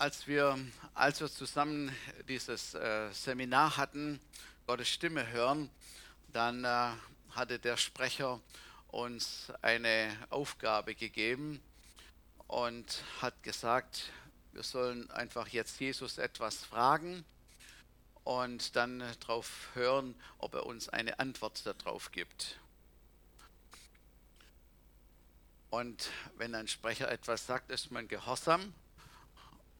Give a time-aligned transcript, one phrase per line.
[0.00, 0.58] als wir,
[0.94, 1.94] als wir zusammen
[2.26, 4.18] dieses äh, Seminar hatten,
[4.66, 5.68] Gottes Stimme hören,
[6.32, 6.92] dann äh,
[7.32, 8.40] hatte der Sprecher
[8.88, 11.60] uns eine Aufgabe gegeben
[12.46, 14.10] und hat gesagt,
[14.52, 17.22] wir sollen einfach jetzt Jesus etwas fragen
[18.24, 22.58] und dann darauf hören, ob er uns eine Antwort darauf gibt.
[25.68, 26.08] Und
[26.38, 28.72] wenn ein Sprecher etwas sagt, ist man gehorsam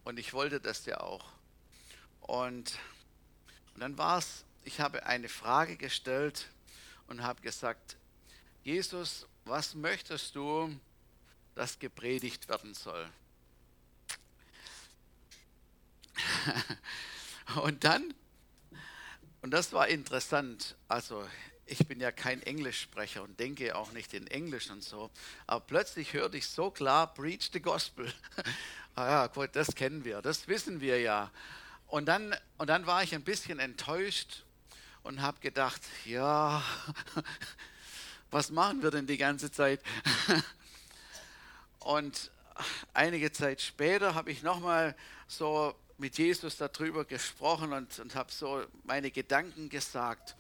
[0.05, 1.33] und ich wollte das ja auch.
[2.21, 2.79] Und,
[3.75, 6.49] und dann war es, ich habe eine Frage gestellt
[7.07, 7.97] und habe gesagt,
[8.63, 10.79] Jesus, was möchtest du,
[11.55, 13.11] dass gepredigt werden soll?
[17.63, 18.15] und dann,
[19.43, 21.27] und das war interessant, also
[21.71, 25.11] ich bin ja kein Englischsprecher und denke auch nicht in Englisch und so,
[25.47, 28.13] aber plötzlich hörte ich so klar, preach the gospel.
[28.97, 31.31] ah ja, gut, das kennen wir, das wissen wir ja.
[31.87, 34.45] Und dann, und dann war ich ein bisschen enttäuscht
[35.05, 36.63] und habe gedacht, ja,
[38.33, 39.81] was machen wir denn die ganze Zeit?
[41.79, 42.33] und
[42.93, 44.97] einige Zeit später habe ich nochmal
[45.29, 50.35] so mit Jesus darüber gesprochen und, und habe so meine Gedanken gesagt.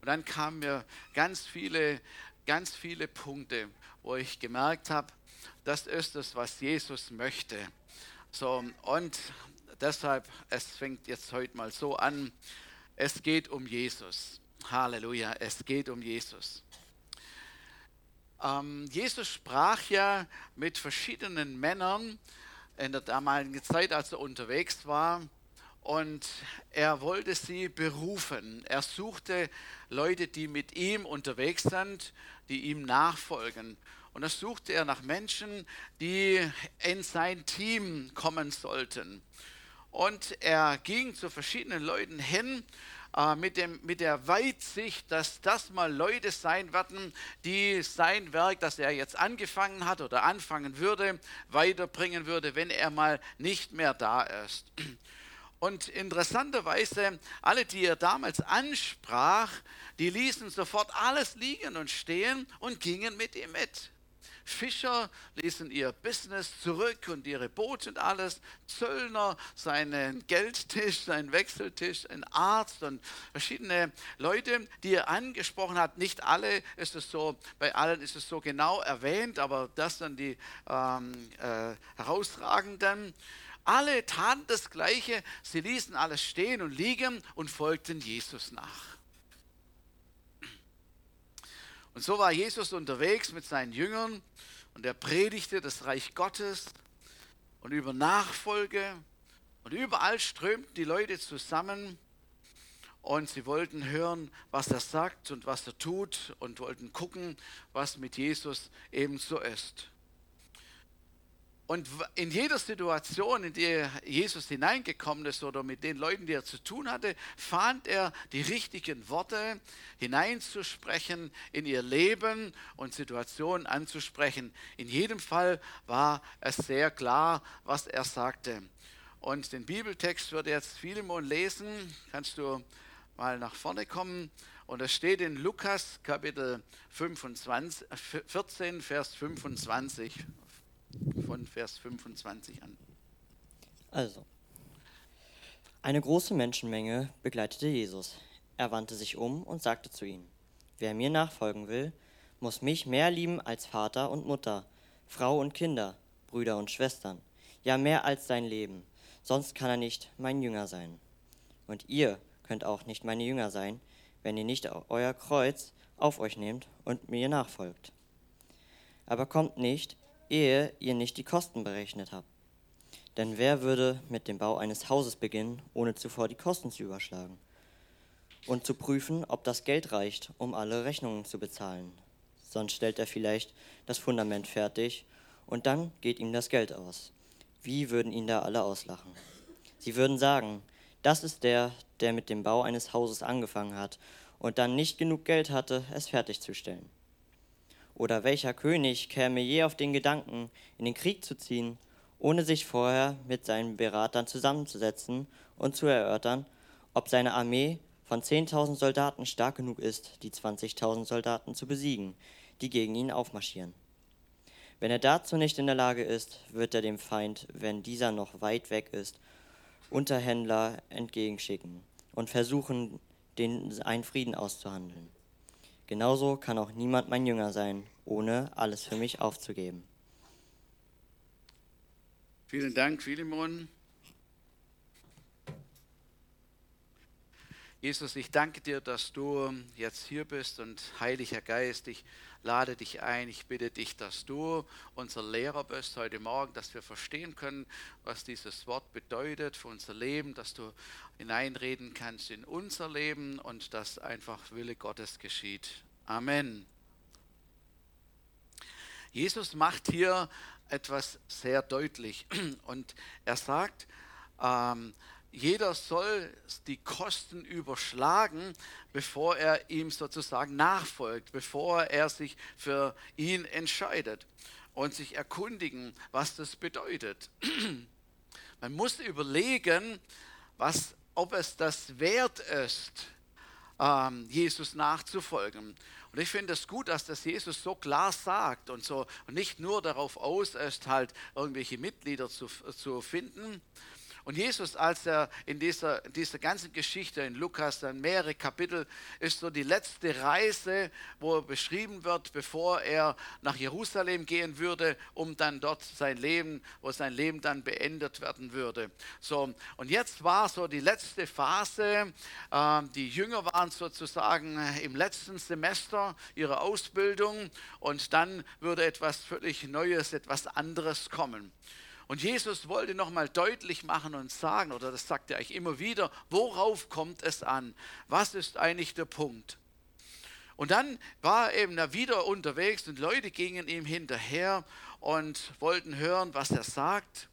[0.00, 0.84] Und dann kamen mir
[1.14, 2.00] ganz viele,
[2.46, 3.68] ganz viele Punkte,
[4.02, 5.12] wo ich gemerkt habe,
[5.64, 7.56] das ist es, was Jesus möchte.
[8.30, 9.18] So, und
[9.80, 12.32] deshalb, es fängt jetzt heute mal so an,
[12.96, 14.40] es geht um Jesus.
[14.70, 16.62] Halleluja, es geht um Jesus.
[18.42, 22.18] Ähm, Jesus sprach ja mit verschiedenen Männern
[22.76, 25.20] in der damaligen Zeit, als er unterwegs war.
[25.82, 26.28] Und
[26.70, 28.64] er wollte sie berufen.
[28.66, 29.48] Er suchte
[29.88, 32.12] Leute, die mit ihm unterwegs sind,
[32.48, 33.76] die ihm nachfolgen.
[34.12, 35.66] Und da suchte er nach Menschen,
[36.00, 36.40] die
[36.80, 39.22] in sein Team kommen sollten.
[39.90, 42.64] Und er ging zu verschiedenen Leuten hin
[43.16, 47.12] äh, mit, dem, mit der Weitsicht, dass das mal Leute sein werden,
[47.44, 51.18] die sein Werk, das er jetzt angefangen hat oder anfangen würde,
[51.48, 54.66] weiterbringen würde, wenn er mal nicht mehr da ist.
[55.60, 59.52] Und interessanterweise, alle, die er damals ansprach,
[59.98, 63.90] die ließen sofort alles liegen und stehen und gingen mit ihm mit.
[64.42, 68.40] Fischer ließen ihr Business zurück und ihre Boote und alles.
[68.66, 75.98] Zöllner seinen Geldtisch, seinen Wechseltisch, ein Arzt und verschiedene Leute, die er angesprochen hat.
[75.98, 80.16] Nicht alle ist es so, bei allen ist es so genau erwähnt, aber das dann
[80.16, 80.38] die
[80.68, 83.14] ähm, äh, herausragenden.
[83.64, 88.96] Alle taten das Gleiche, sie ließen alles stehen und liegen und folgten Jesus nach.
[91.94, 94.22] Und so war Jesus unterwegs mit seinen Jüngern
[94.74, 96.66] und er predigte das Reich Gottes
[97.60, 98.96] und über Nachfolge
[99.64, 101.98] und überall strömten die Leute zusammen
[103.02, 107.36] und sie wollten hören, was er sagt und was er tut und wollten gucken,
[107.72, 109.88] was mit Jesus ebenso ist.
[111.70, 116.44] Und in jeder Situation, in die Jesus hineingekommen ist oder mit den Leuten, die er
[116.44, 119.60] zu tun hatte, fand er die richtigen Worte
[120.00, 124.52] hineinzusprechen in ihr Leben und Situationen anzusprechen.
[124.78, 128.64] In jedem Fall war es sehr klar, was er sagte.
[129.20, 131.68] Und den Bibeltext wird jetzt Philemon lesen.
[132.10, 132.64] Kannst du
[133.16, 134.32] mal nach vorne kommen?
[134.66, 137.86] Und es steht in Lukas Kapitel 25,
[138.26, 140.26] 14, Vers 25
[141.26, 142.76] von Vers 25 an.
[143.90, 144.24] Also,
[145.82, 148.16] eine große Menschenmenge begleitete Jesus.
[148.56, 150.28] Er wandte sich um und sagte zu ihnen,
[150.78, 151.92] wer mir nachfolgen will,
[152.40, 154.66] muss mich mehr lieben als Vater und Mutter,
[155.06, 155.96] Frau und Kinder,
[156.26, 157.20] Brüder und Schwestern,
[157.64, 158.84] ja mehr als sein Leben,
[159.22, 161.00] sonst kann er nicht mein Jünger sein.
[161.66, 163.80] Und ihr könnt auch nicht meine Jünger sein,
[164.22, 167.92] wenn ihr nicht euer Kreuz auf euch nehmt und mir nachfolgt.
[169.06, 169.96] Aber kommt nicht,
[170.30, 172.28] ehe ihr nicht die Kosten berechnet habt.
[173.16, 177.38] Denn wer würde mit dem Bau eines Hauses beginnen, ohne zuvor die Kosten zu überschlagen
[178.46, 181.92] und zu prüfen, ob das Geld reicht, um alle Rechnungen zu bezahlen?
[182.48, 183.52] Sonst stellt er vielleicht
[183.86, 185.04] das Fundament fertig
[185.46, 187.12] und dann geht ihm das Geld aus.
[187.62, 189.12] Wie würden ihn da alle auslachen?
[189.78, 190.62] Sie würden sagen,
[191.02, 193.98] das ist der, der mit dem Bau eines Hauses angefangen hat
[194.38, 196.88] und dann nicht genug Geld hatte, es fertigzustellen.
[198.00, 201.76] Oder welcher König käme je auf den Gedanken, in den Krieg zu ziehen,
[202.18, 205.26] ohne sich vorher mit seinen Beratern zusammenzusetzen
[205.58, 206.46] und zu erörtern,
[206.94, 212.14] ob seine Armee von 10.000 Soldaten stark genug ist, die 20.000 Soldaten zu besiegen,
[212.62, 213.74] die gegen ihn aufmarschieren.
[214.78, 218.40] Wenn er dazu nicht in der Lage ist, wird er dem Feind, wenn dieser noch
[218.40, 219.20] weit weg ist,
[219.90, 221.82] Unterhändler entgegenschicken
[222.14, 222.98] und versuchen,
[223.36, 225.10] den einen Frieden auszuhandeln.
[225.90, 229.84] Genauso kann auch niemand mein Jünger sein, ohne alles für mich aufzugeben.
[232.48, 233.68] Vielen Dank, Philemon.
[237.80, 242.04] Jesus, ich danke dir, dass du jetzt hier bist und Heiliger Geist, ich
[242.42, 244.66] lade dich ein, ich bitte dich, dass du
[244.96, 247.64] unser Lehrer bist heute Morgen, dass wir verstehen können,
[248.04, 250.72] was dieses Wort bedeutet für unser Leben, dass du
[251.16, 255.70] hineinreden kannst in unser Leben und dass einfach Wille Gottes geschieht.
[256.04, 256.66] Amen.
[259.12, 260.28] Jesus macht hier
[260.68, 262.26] etwas sehr deutlich
[262.64, 263.86] und er sagt,
[264.40, 264.94] ähm,
[265.32, 266.32] jeder soll
[266.66, 268.52] die Kosten überschlagen,
[268.92, 274.26] bevor er ihm sozusagen nachfolgt, bevor er sich für ihn entscheidet
[274.74, 277.30] und sich erkundigen, was das bedeutet.
[278.60, 280.00] Man muss überlegen,
[280.56, 282.92] was, ob es das wert ist,
[283.78, 285.74] ähm, Jesus nachzufolgen.
[286.12, 289.80] Und ich finde es gut, dass das Jesus so klar sagt und so nicht nur
[289.80, 293.62] darauf aus ist, halt irgendwelche Mitglieder zu, zu finden,
[294.30, 298.86] und Jesus, als er in dieser, dieser ganzen Geschichte in Lukas, dann mehrere Kapitel,
[299.18, 304.96] ist so die letzte Reise, wo er beschrieben wird, bevor er nach Jerusalem gehen würde,
[305.14, 308.92] um dann dort sein Leben, wo sein Leben dann beendet werden würde.
[309.18, 312.12] So, und jetzt war so die letzte Phase.
[312.52, 317.50] Äh, die Jünger waren sozusagen im letzten Semester ihrer Ausbildung
[317.80, 321.50] und dann würde etwas völlig Neues, etwas anderes kommen.
[322.10, 326.10] Und Jesus wollte nochmal deutlich machen und sagen, oder das sagt er eigentlich immer wieder,
[326.28, 327.72] worauf kommt es an?
[328.08, 329.58] Was ist eigentlich der Punkt?
[330.56, 334.64] Und dann war er eben wieder unterwegs und Leute gingen ihm hinterher
[334.98, 337.28] und wollten hören, was er sagt.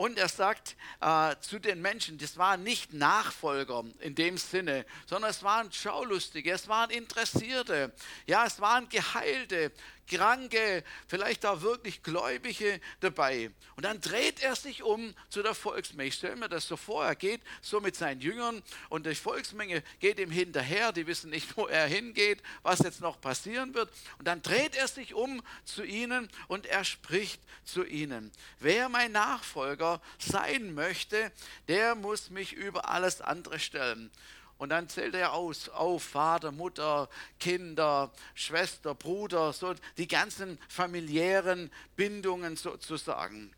[0.00, 5.30] Und er sagt äh, zu den Menschen, das waren nicht Nachfolger in dem Sinne, sondern
[5.30, 7.92] es waren Schaulustige, es waren Interessierte,
[8.24, 9.70] ja, es waren Geheilte,
[10.10, 13.50] Kranke, vielleicht auch wirklich Gläubige dabei.
[13.76, 16.08] Und dann dreht er sich um zu der Volksmenge.
[16.08, 19.82] Ich stelle mir das so vor, er geht so mit seinen Jüngern und die Volksmenge
[20.00, 20.92] geht ihm hinterher.
[20.92, 23.90] Die wissen nicht, wo er hingeht, was jetzt noch passieren wird.
[24.18, 28.32] Und dann dreht er sich um zu ihnen und er spricht zu ihnen.
[28.58, 31.32] Wer mein Nachfolger sein möchte,
[31.66, 34.10] der muss mich über alles andere stellen.
[34.58, 37.08] Und dann zählt er aus, auf Vater, Mutter,
[37.38, 43.54] Kinder, Schwester, Bruder, so die ganzen familiären Bindungen sozusagen.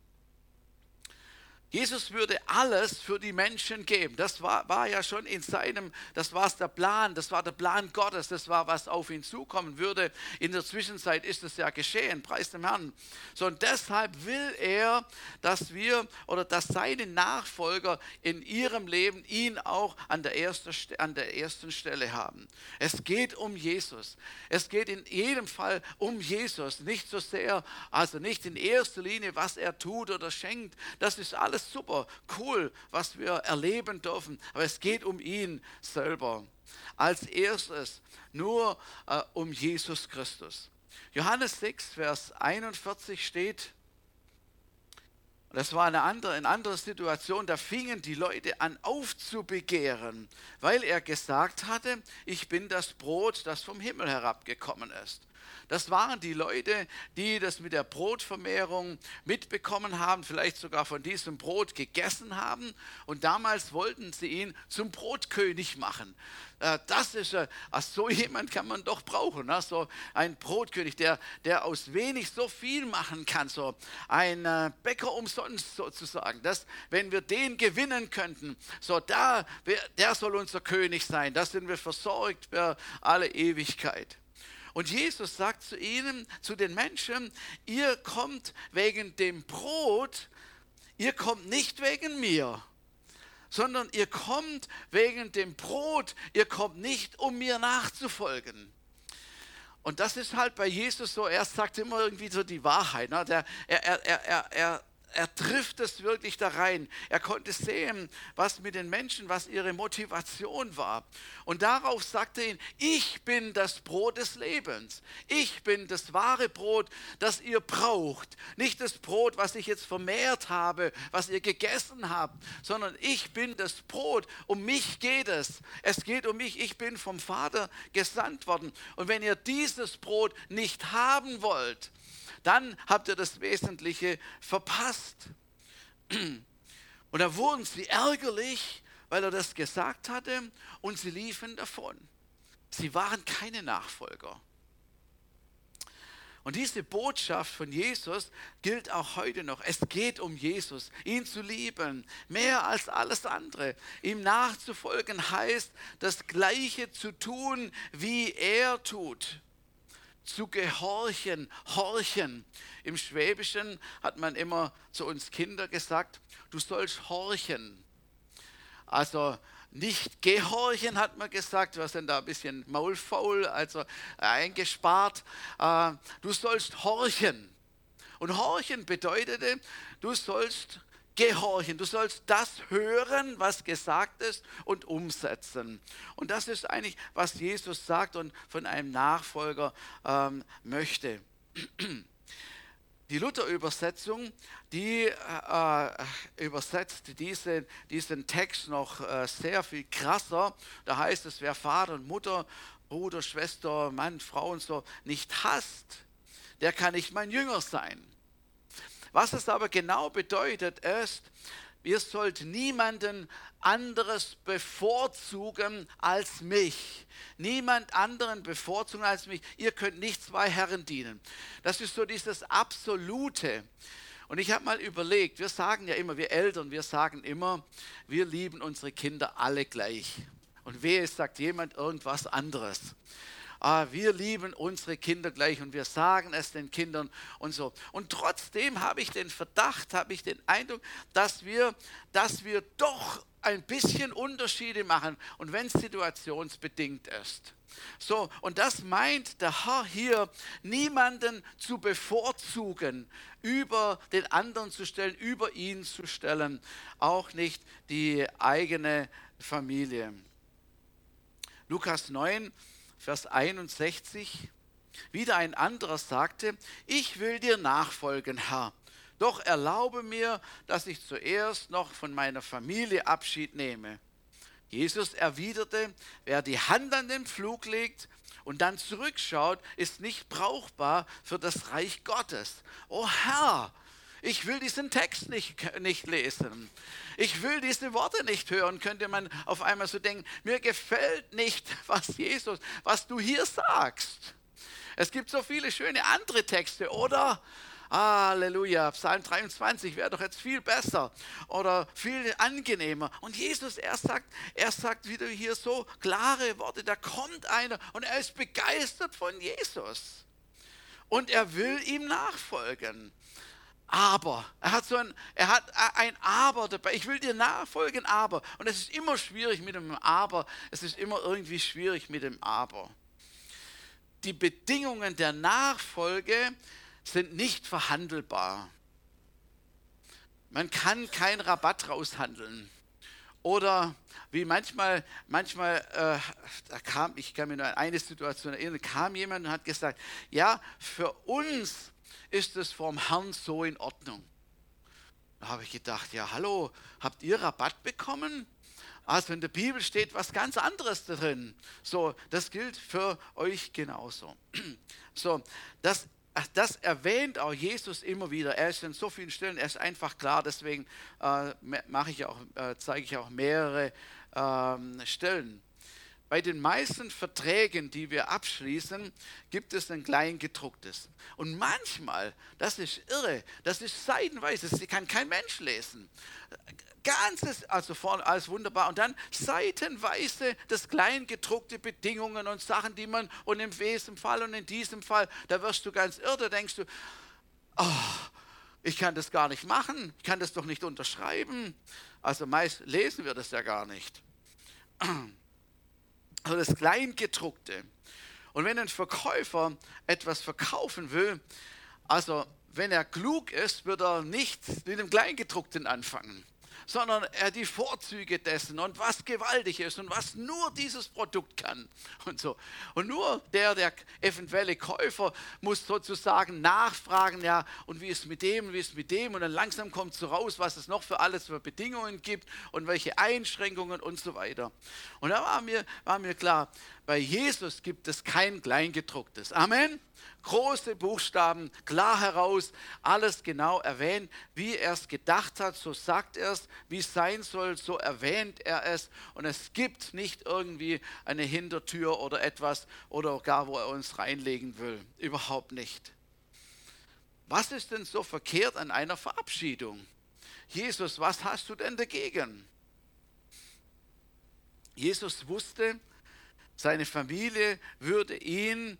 [1.73, 4.15] Jesus würde alles für die Menschen geben.
[4.17, 7.91] Das war, war ja schon in seinem, das war der Plan, das war der Plan
[7.95, 10.13] Gottes, das war, was auf ihn zukommen würde.
[10.39, 12.93] In der Zwischenzeit ist es ja geschehen, preis dem Herrn.
[13.33, 15.07] So, und deshalb will er,
[15.41, 21.15] dass wir oder dass seine Nachfolger in ihrem Leben ihn auch an der, ersten, an
[21.15, 22.49] der ersten Stelle haben.
[22.81, 24.19] Es geht um Jesus.
[24.51, 26.81] Es geht in jedem Fall um Jesus.
[26.81, 30.77] Nicht so sehr, also nicht in erster Linie, was er tut oder schenkt.
[30.99, 32.07] Das ist alles alles super,
[32.39, 36.45] cool, was wir erleben dürfen, aber es geht um ihn selber.
[36.97, 38.01] Als erstes
[38.33, 40.71] nur äh, um Jesus Christus.
[41.13, 43.73] Johannes 6, Vers 41 steht,
[45.51, 50.29] das war eine andere, eine andere Situation, da fingen die Leute an aufzubegehren,
[50.61, 55.21] weil er gesagt hatte, ich bin das Brot, das vom Himmel herabgekommen ist.
[55.69, 61.39] Das waren die Leute, die das mit der Brotvermehrung mitbekommen haben, vielleicht sogar von diesem
[61.39, 62.75] Brot gegessen haben.
[63.07, 66.15] Und damals wollten sie ihn zum Brotkönig machen.
[66.63, 67.49] Äh, das ist, also
[68.03, 69.61] so jemand kann man doch brauchen, ne?
[69.63, 73.75] so ein Brotkönig, der, der aus wenig so viel machen kann, so
[74.09, 76.41] ein äh, Bäcker umsonst sozusagen.
[76.43, 79.45] Das, wenn wir den gewinnen könnten, so da,
[79.99, 84.19] der soll unser König sein, da sind wir versorgt für alle Ewigkeit.
[84.73, 87.31] Und Jesus sagt zu ihnen, zu den Menschen,
[87.67, 90.29] ihr kommt wegen dem Brot,
[90.97, 92.63] ihr kommt nicht wegen mir,
[93.51, 98.73] sondern ihr kommt wegen dem Brot, ihr kommt nicht, um mir nachzufolgen.
[99.83, 103.11] Und das ist halt bei Jesus so, er sagt immer irgendwie so die Wahrheit.
[103.11, 103.25] Ne?
[103.25, 104.85] Der, er, er, er, er
[105.15, 106.89] er trifft es wirklich da rein.
[107.09, 111.05] Er konnte sehen, was mit den Menschen, was ihre Motivation war.
[111.45, 115.03] Und darauf sagte er ihnen, ich bin das Brot des Lebens.
[115.29, 116.89] Ich bin das wahre Brot,
[117.19, 118.37] das ihr braucht.
[118.57, 123.57] Nicht das Brot, was ich jetzt vermehrt habe, was ihr gegessen habt, sondern ich bin
[123.57, 124.27] das Brot.
[124.47, 125.61] Um mich geht es.
[125.83, 126.59] Es geht um mich.
[126.61, 128.73] Ich bin vom Vater gesandt worden.
[128.97, 131.91] Und wenn ihr dieses Brot nicht haben wollt,
[132.43, 135.17] dann habt ihr das Wesentliche verpasst.
[137.11, 141.97] Und da wurden sie ärgerlich, weil er das gesagt hatte und sie liefen davon.
[142.71, 144.41] Sie waren keine Nachfolger.
[146.45, 148.33] Und diese Botschaft von Jesus
[148.63, 149.61] gilt auch heute noch.
[149.61, 153.77] Es geht um Jesus, ihn zu lieben, mehr als alles andere.
[154.03, 155.71] Ihm nachzufolgen heißt,
[156.01, 159.41] das Gleiche zu tun, wie er tut.
[160.25, 162.45] Zu gehorchen, horchen.
[162.85, 167.83] Im Schwäbischen hat man immer zu uns Kinder gesagt, du sollst horchen.
[168.87, 169.37] Also
[169.73, 171.77] nicht gehorchen, hat man gesagt.
[171.77, 173.85] Wir sind da ein bisschen maulfaul, also
[174.19, 175.25] eingespart.
[175.59, 177.49] Äh, du sollst horchen.
[178.19, 179.59] Und horchen bedeutete,
[180.01, 180.79] du sollst
[181.17, 181.79] gehorchen.
[181.79, 185.81] Du sollst das hören, was gesagt ist und umsetzen.
[186.17, 189.73] Und das ist eigentlich, was Jesus sagt und von einem Nachfolger
[190.05, 191.21] ähm, möchte.
[193.11, 194.33] Die Luther-Übersetzung,
[194.73, 195.89] die äh,
[196.39, 200.55] übersetzt diese, diesen Text noch äh, sehr viel krasser.
[200.87, 202.47] Da heißt es, wer Vater und Mutter,
[202.89, 205.99] Bruder, Schwester, Mann, Frau und so nicht hasst,
[206.63, 208.03] der kann nicht mein Jünger sein.
[209.13, 211.23] Was es aber genau bedeutet, ist,
[211.83, 213.29] ihr sollt niemanden
[213.61, 217.07] anderes bevorzugen als mich.
[217.37, 219.43] Niemand anderen bevorzugen als mich.
[219.57, 221.21] Ihr könnt nicht zwei Herren dienen.
[221.63, 223.63] Das ist so dieses Absolute.
[224.29, 227.63] Und ich habe mal überlegt, wir sagen ja immer, wir Eltern, wir sagen immer,
[228.09, 230.15] wir lieben unsere Kinder alle gleich.
[230.65, 232.95] Und wehe, sagt jemand irgendwas anderes
[233.63, 237.73] ah, wir lieben unsere Kinder gleich und wir sagen es den Kindern und so.
[237.93, 241.75] Und trotzdem habe ich den Verdacht, habe ich den Eindruck, dass wir,
[242.13, 247.55] dass wir doch ein bisschen Unterschiede machen und wenn es situationsbedingt ist.
[247.99, 250.29] So, und das meint der Herr hier,
[250.63, 253.09] niemanden zu bevorzugen,
[253.41, 256.61] über den anderen zu stellen, über ihn zu stellen,
[256.99, 260.13] auch nicht die eigene Familie.
[261.69, 262.53] Lukas 9,
[263.03, 264.49] Vers 61,
[265.11, 266.57] wieder ein anderer sagte,
[266.87, 268.73] ich will dir nachfolgen, Herr.
[269.19, 273.99] Doch erlaube mir, dass ich zuerst noch von meiner Familie Abschied nehme.
[274.69, 275.93] Jesus erwiderte,
[276.27, 278.09] wer die Hand an den Flug legt
[278.45, 282.63] und dann zurückschaut, ist nicht brauchbar für das Reich Gottes.
[282.89, 283.75] O Herr,
[284.23, 286.71] ich will diesen Text nicht, nicht lesen.
[287.17, 290.25] Ich will diese Worte nicht hören, könnte man auf einmal so denken.
[290.45, 294.35] Mir gefällt nicht, was Jesus, was du hier sagst.
[294.95, 297.43] Es gibt so viele schöne andere Texte, oder?
[297.91, 301.13] Halleluja, Psalm 23 wäre doch jetzt viel besser
[301.49, 303.11] oder viel angenehmer.
[303.21, 308.05] Und Jesus, er sagt, er sagt wieder hier so klare Worte, da kommt einer und
[308.05, 310.25] er ist begeistert von Jesus.
[311.09, 313.13] Und er will ihm nachfolgen
[313.93, 314.45] aber.
[314.61, 315.65] Er hat so ein, er hat
[315.97, 316.95] ein Aber dabei.
[316.95, 318.43] Ich will dir nachfolgen, aber.
[318.59, 320.47] Und es ist immer schwierig mit dem Aber.
[320.71, 322.91] Es ist immer irgendwie schwierig mit dem Aber.
[324.25, 326.35] Die Bedingungen der Nachfolge
[327.05, 328.71] sind nicht verhandelbar.
[330.49, 332.71] Man kann keinen Rabatt raushandeln.
[333.43, 333.95] Oder
[334.31, 339.17] wie manchmal, manchmal, äh, da kam, ich kann mir nur an eine Situation erinnern, kam
[339.17, 341.92] jemand und hat gesagt, ja, für uns
[342.33, 344.25] ist es vom Herrn so in Ordnung.
[345.41, 346.71] Da habe ich gedacht, ja hallo,
[347.01, 348.47] habt ihr Rabatt bekommen?
[349.05, 351.55] Also in der Bibel steht was ganz anderes drin.
[351.83, 354.37] So, das gilt für euch genauso.
[355.15, 355.43] So,
[355.83, 356.07] das,
[356.55, 358.57] das erwähnt auch Jesus immer wieder.
[358.57, 360.87] Er ist in so vielen Stellen, er ist einfach klar, deswegen
[361.21, 363.93] äh, mache ich auch, äh, zeige ich auch mehrere
[364.35, 365.61] äh, Stellen.
[366.33, 369.13] Bei den meisten Verträgen, die wir abschließen,
[369.51, 371.11] gibt es ein Kleingedrucktes.
[371.37, 376.09] Und manchmal, das ist irre, das ist seitenweise, das kann kein Mensch lesen.
[377.05, 378.89] Ganzes, also vorne alles wunderbar.
[378.89, 384.55] Und dann seitenweise das Kleingedruckte Bedingungen und Sachen, die man, und im Wesen Fall und
[384.55, 386.87] in diesem Fall, da wirst du ganz irre, da denkst du,
[387.77, 387.87] oh,
[388.83, 391.75] ich kann das gar nicht machen, ich kann das doch nicht unterschreiben.
[392.23, 394.23] Also meist lesen wir das ja gar nicht
[396.43, 397.85] also das Kleingedruckte.
[398.53, 401.41] Und wenn ein Verkäufer etwas verkaufen will,
[402.09, 402.45] also
[402.75, 406.45] wenn er klug ist, wird er nicht mit dem Kleingedruckten anfangen
[406.87, 411.89] sondern er die Vorzüge dessen und was gewaltig ist und was nur dieses Produkt kann
[412.25, 412.57] und so.
[412.95, 418.73] Und nur der, der eventuelle Käufer muss sozusagen nachfragen, ja, und wie ist mit dem,
[418.73, 421.47] wie ist mit dem und dann langsam kommt so raus, was es noch für alles
[421.47, 424.73] für Bedingungen gibt und welche Einschränkungen und so weiter.
[425.21, 426.69] Und da war mir, war mir klar,
[427.07, 429.53] bei Jesus gibt es kein Kleingedrucktes.
[429.53, 430.01] Amen.
[430.43, 432.73] Große Buchstaben, klar heraus,
[433.03, 437.43] alles genau erwähnt, wie er es gedacht hat, so sagt er es, wie es sein
[437.43, 439.11] soll, so erwähnt er es.
[439.35, 444.79] Und es gibt nicht irgendwie eine Hintertür oder etwas oder gar, wo er uns reinlegen
[444.79, 445.05] will.
[445.19, 446.13] Überhaupt nicht.
[447.47, 450.05] Was ist denn so verkehrt an einer Verabschiedung?
[450.69, 452.67] Jesus, was hast du denn dagegen?
[454.95, 455.99] Jesus wusste,
[456.77, 458.99] seine Familie würde ihn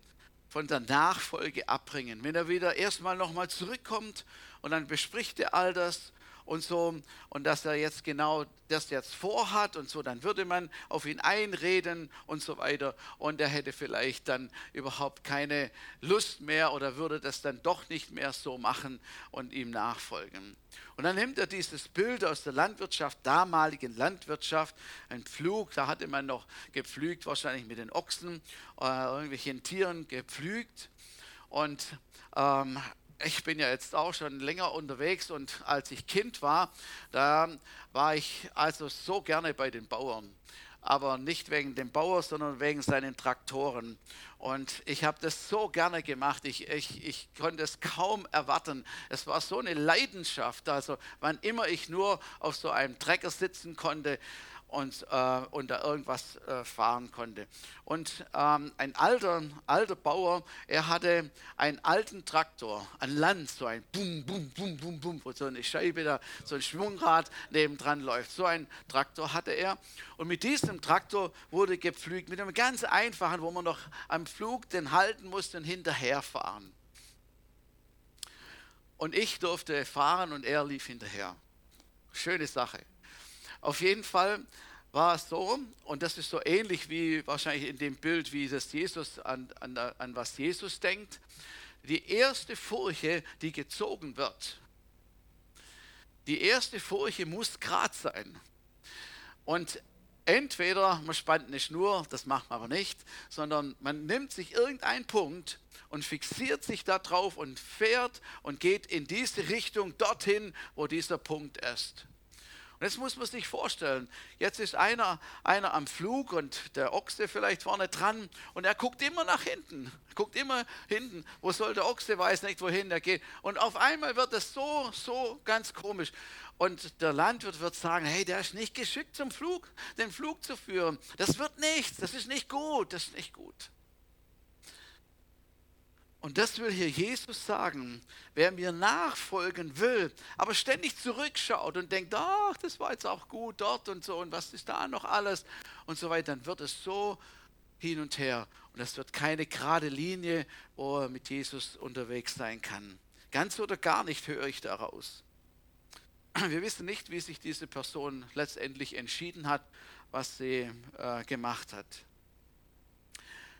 [0.53, 2.23] von der Nachfolge abbringen.
[2.23, 4.23] Wenn er wieder erstmal nochmal zurückkommt
[4.61, 6.11] und dann bespricht er all das
[6.45, 6.95] und so.
[7.29, 11.19] Und dass er jetzt genau das jetzt vorhat und so, dann würde man auf ihn
[11.19, 12.95] einreden und so weiter.
[13.17, 15.71] Und er hätte vielleicht dann überhaupt keine
[16.01, 18.99] Lust mehr oder würde das dann doch nicht mehr so machen
[19.31, 20.55] und ihm nachfolgen.
[20.95, 24.75] Und dann nimmt er dieses Bild aus der Landwirtschaft, damaligen Landwirtschaft,
[25.09, 28.41] ein Pflug, da hatte man noch gepflügt, wahrscheinlich mit den Ochsen,
[28.79, 30.89] äh, irgendwelchen Tieren gepflügt.
[31.49, 31.85] Und
[32.35, 32.79] ähm,
[33.23, 36.71] ich bin ja jetzt auch schon länger unterwegs und als ich Kind war,
[37.11, 37.49] da
[37.91, 40.33] war ich also so gerne bei den Bauern.
[40.81, 43.97] Aber nicht wegen dem Bauer, sondern wegen seinen Traktoren.
[44.37, 46.43] Und ich habe das so gerne gemacht.
[46.43, 48.85] Ich, ich, ich konnte es kaum erwarten.
[49.07, 50.67] Es war so eine Leidenschaft.
[50.67, 54.19] Also wann immer ich nur auf so einem Trecker sitzen konnte,
[54.73, 57.47] und, äh, und da irgendwas äh, fahren konnte.
[57.85, 63.83] Und ähm, ein alter, alter Bauer, er hatte einen alten Traktor an Land, so ein
[63.91, 68.31] Bum, Bum, Bum, Bum, Bum, wo so eine Scheibe da, so ein Schwungrad nebendran läuft.
[68.31, 69.77] So ein Traktor hatte er.
[70.17, 74.69] Und mit diesem Traktor wurde gepflügt, mit einem ganz einfachen, wo man noch am Flug
[74.69, 76.73] den halten musste und hinterherfahren.
[78.97, 81.35] Und ich durfte fahren und er lief hinterher.
[82.11, 82.83] Schöne Sache.
[83.63, 84.45] Auf jeden Fall
[84.91, 88.73] war es so, und das ist so ähnlich wie wahrscheinlich in dem Bild, wie das
[88.73, 91.21] Jesus an, an, an was Jesus denkt.
[91.83, 94.59] Die erste Furche, die gezogen wird,
[96.27, 98.37] die erste Furche muss gerade sein.
[99.45, 99.81] Und
[100.25, 102.99] entweder man spannt eine Schnur, das macht man aber nicht,
[103.29, 109.07] sondern man nimmt sich irgendeinen Punkt und fixiert sich darauf und fährt und geht in
[109.07, 112.07] diese Richtung dorthin, wo dieser Punkt ist.
[112.83, 117.63] Jetzt muss man sich vorstellen, jetzt ist einer, einer am Flug und der Ochse vielleicht
[117.63, 122.17] vorne dran und er guckt immer nach hinten, guckt immer hinten, wo soll der Ochse,
[122.17, 123.21] weiß nicht, wohin er geht.
[123.41, 126.11] Und auf einmal wird es so, so ganz komisch.
[126.57, 129.67] Und der Landwirt wird sagen, hey, der ist nicht geschickt zum Flug,
[129.97, 130.99] den Flug zu führen.
[131.17, 133.71] Das wird nichts, das ist nicht gut, das ist nicht gut.
[136.23, 138.01] Und das will hier Jesus sagen.
[138.33, 143.59] Wer mir nachfolgen will, aber ständig zurückschaut und denkt, ach, das war jetzt auch gut
[143.59, 145.43] dort und so und was ist da noch alles
[145.85, 147.17] und so weiter, dann wird es so
[147.77, 148.47] hin und her.
[148.71, 152.97] Und es wird keine gerade Linie, wo er mit Jesus unterwegs sein kann.
[153.29, 155.23] Ganz oder gar nicht höre ich daraus.
[156.47, 159.61] Wir wissen nicht, wie sich diese Person letztendlich entschieden hat,
[160.11, 161.85] was sie äh, gemacht hat.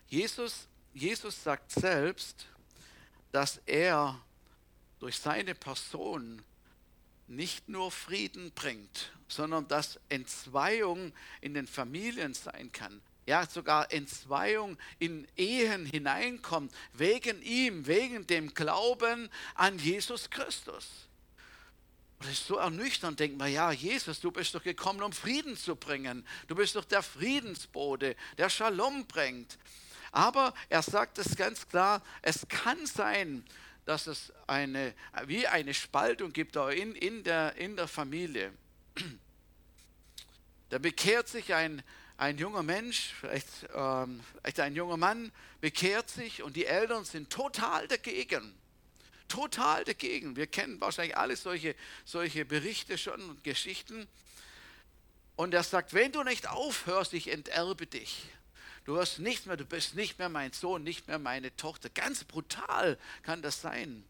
[0.07, 2.47] Jesus, Jesus sagt selbst,
[3.33, 4.21] dass er
[4.99, 6.41] durch seine Person
[7.27, 13.01] nicht nur Frieden bringt, sondern dass Entzweiung in den Familien sein kann.
[13.25, 20.85] Ja, sogar Entzweiung in Ehen hineinkommt, wegen ihm, wegen dem Glauben an Jesus Christus.
[22.19, 25.57] Und das ist so ernüchternd, denkt man, ja, Jesus, du bist doch gekommen, um Frieden
[25.57, 26.25] zu bringen.
[26.47, 29.57] Du bist doch der Friedensbote, der Shalom bringt.
[30.13, 33.43] Aber er sagt es ganz klar, es kann sein,
[33.83, 34.93] dass es eine,
[35.25, 38.53] wie eine Spaltung gibt in, in, der, in der Familie.
[40.69, 41.83] Da bekehrt sich ein,
[42.17, 47.29] ein junger Mensch, vielleicht, ähm, vielleicht ein junger Mann, bekehrt sich und die Eltern sind
[47.29, 48.55] total dagegen.
[49.27, 50.35] Total dagegen.
[50.35, 54.07] Wir kennen wahrscheinlich alle solche, solche Berichte schon und Geschichten.
[55.35, 58.25] Und er sagt, wenn du nicht aufhörst, ich enterbe dich.
[58.85, 61.89] Du hast nichts mehr, du bist nicht mehr mein Sohn, nicht mehr meine Tochter.
[61.89, 64.03] Ganz brutal kann das sein.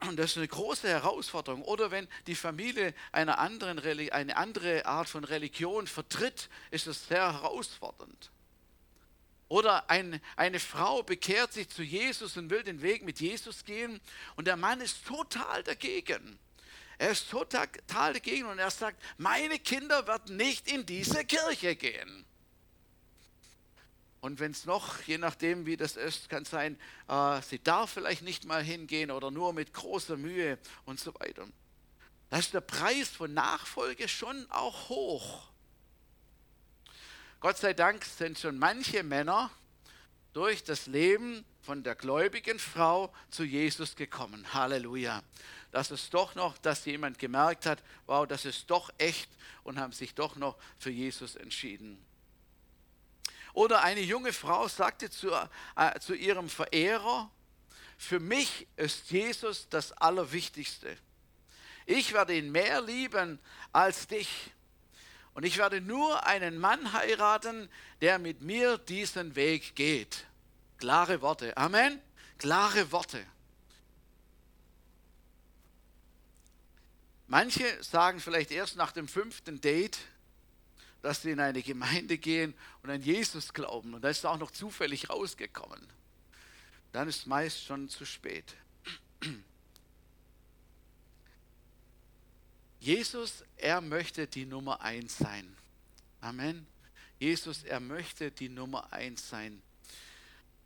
[0.00, 1.62] Und das ist eine große Herausforderung.
[1.62, 3.78] Oder wenn die Familie einer anderen,
[4.12, 8.30] eine andere Art von Religion vertritt, ist es sehr herausfordernd.
[9.48, 14.00] Oder ein, eine Frau bekehrt sich zu Jesus und will den Weg mit Jesus gehen
[14.36, 16.38] und der Mann ist total dagegen.
[16.98, 22.24] Er ist total dagegen und er sagt, meine Kinder werden nicht in diese Kirche gehen.
[24.20, 26.78] Und wenn es noch, je nachdem wie das ist, kann sein,
[27.08, 31.46] äh, sie darf vielleicht nicht mal hingehen oder nur mit großer Mühe und so weiter.
[32.28, 35.48] Da ist der Preis von Nachfolge schon auch hoch.
[37.40, 39.50] Gott sei Dank sind schon manche Männer
[40.34, 44.52] durch das Leben von der gläubigen Frau zu Jesus gekommen.
[44.52, 45.22] Halleluja.
[45.70, 49.30] Dass es doch noch, dass jemand gemerkt hat, wow, das ist doch echt
[49.62, 52.04] und haben sich doch noch für Jesus entschieden.
[53.52, 55.30] Oder eine junge Frau sagte zu,
[55.76, 57.30] äh, zu ihrem Verehrer,
[57.98, 60.96] für mich ist Jesus das Allerwichtigste.
[61.86, 63.38] Ich werde ihn mehr lieben
[63.72, 64.52] als dich.
[65.34, 67.68] Und ich werde nur einen Mann heiraten,
[68.00, 70.24] der mit mir diesen Weg geht.
[70.78, 71.56] Klare Worte.
[71.56, 72.00] Amen.
[72.38, 73.24] Klare Worte.
[77.26, 79.98] Manche sagen vielleicht erst nach dem fünften Date,
[81.02, 83.94] dass sie in eine Gemeinde gehen und an Jesus glauben.
[83.94, 85.80] Und da ist auch noch zufällig rausgekommen.
[86.92, 88.54] Dann ist meist schon zu spät.
[92.80, 95.56] Jesus, er möchte die Nummer eins sein.
[96.20, 96.66] Amen.
[97.18, 99.60] Jesus, er möchte die Nummer eins sein.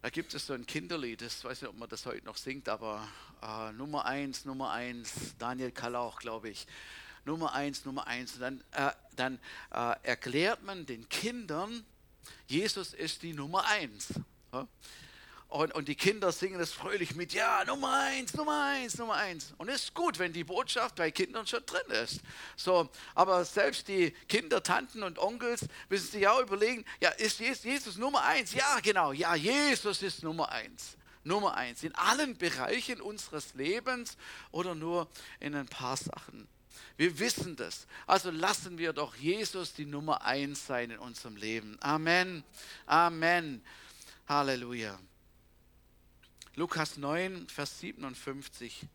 [0.03, 2.69] Da gibt es so ein Kinderlied, das weiß nicht, ob man das heute noch singt,
[2.69, 3.09] aber
[3.43, 6.67] äh, Nummer eins, Nummer eins, Daniel Kalauch, glaube ich.
[7.25, 8.35] Nummer eins, Nummer eins.
[8.35, 9.39] Und dann, äh, dann
[9.71, 11.85] äh, erklärt man den Kindern,
[12.47, 14.15] Jesus ist die Nummer eins.
[15.49, 19.55] Und, und die Kinder singen das fröhlich mit, ja, Nummer eins, Nummer eins, Nummer eins.
[19.57, 22.23] Und es ist gut, wenn die Botschaft bei Kindern schon drin ist.
[22.57, 27.97] So, aber selbst die Kinder, Tanten und Onkels müssen sich auch überlegen, ja, ist Jesus
[27.99, 28.53] Nummer eins?
[28.53, 30.97] Ja, genau, ja, Jesus ist Nummer eins.
[31.23, 34.17] Nummer eins in allen Bereichen unseres Lebens
[34.51, 35.09] oder nur
[35.39, 36.49] in ein paar Sachen.
[36.97, 37.87] Wir wissen das.
[38.07, 41.77] Also lassen wir doch Jesus die Nummer eins sein in unserem Leben.
[41.81, 42.45] Amen.
[42.87, 43.65] Amen.
[44.29, 44.99] Halleluja.
[46.55, 48.87] Lukas 9, Vers 57.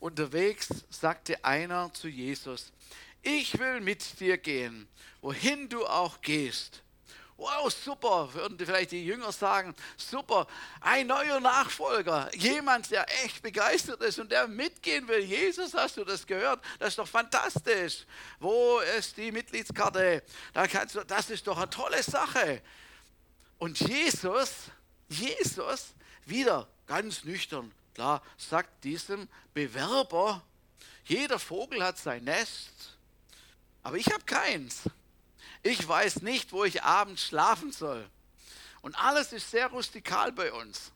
[0.00, 2.72] Unterwegs sagte einer zu Jesus,
[3.22, 4.88] ich will mit dir gehen,
[5.20, 6.82] wohin du auch gehst.
[7.40, 10.46] Wow, super, würden vielleicht die Jünger sagen, super,
[10.82, 15.20] ein neuer Nachfolger, jemand, der echt begeistert ist und der mitgehen will.
[15.20, 16.62] Jesus, hast du das gehört?
[16.78, 18.04] Das ist doch fantastisch.
[18.40, 20.22] Wo ist die Mitgliedskarte?
[20.52, 22.60] Da kannst du, das ist doch eine tolle Sache.
[23.56, 24.50] Und Jesus,
[25.08, 25.94] Jesus,
[26.26, 30.42] wieder ganz nüchtern, klar, sagt diesem Bewerber,
[31.06, 32.98] jeder Vogel hat sein Nest,
[33.82, 34.82] aber ich habe keins.
[35.62, 38.08] Ich weiß nicht, wo ich abends schlafen soll.
[38.82, 40.92] Und alles ist sehr rustikal bei uns.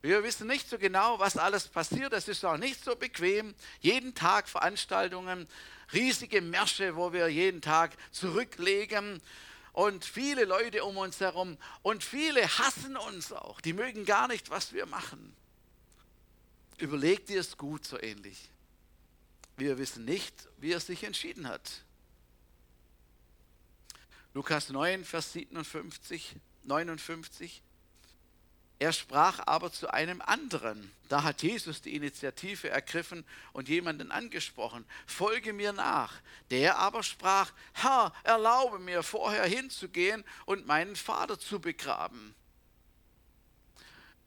[0.00, 2.12] Wir wissen nicht so genau, was alles passiert.
[2.12, 3.54] Es ist auch nicht so bequem.
[3.80, 5.48] Jeden Tag Veranstaltungen,
[5.92, 9.20] riesige Märsche, wo wir jeden Tag zurücklegen
[9.72, 13.60] und viele Leute um uns herum und viele hassen uns auch.
[13.60, 15.34] Die mögen gar nicht, was wir machen.
[16.78, 18.50] Überleg dir es gut so ähnlich.
[19.56, 21.84] Wir wissen nicht, wie er sich entschieden hat.
[24.38, 27.60] Lukas 9, Vers 57, 59.
[28.78, 30.92] Er sprach aber zu einem anderen.
[31.08, 34.84] Da hat Jesus die Initiative ergriffen und jemanden angesprochen.
[35.08, 36.14] Folge mir nach.
[36.50, 42.32] Der aber sprach, Herr, erlaube mir vorher hinzugehen und meinen Vater zu begraben.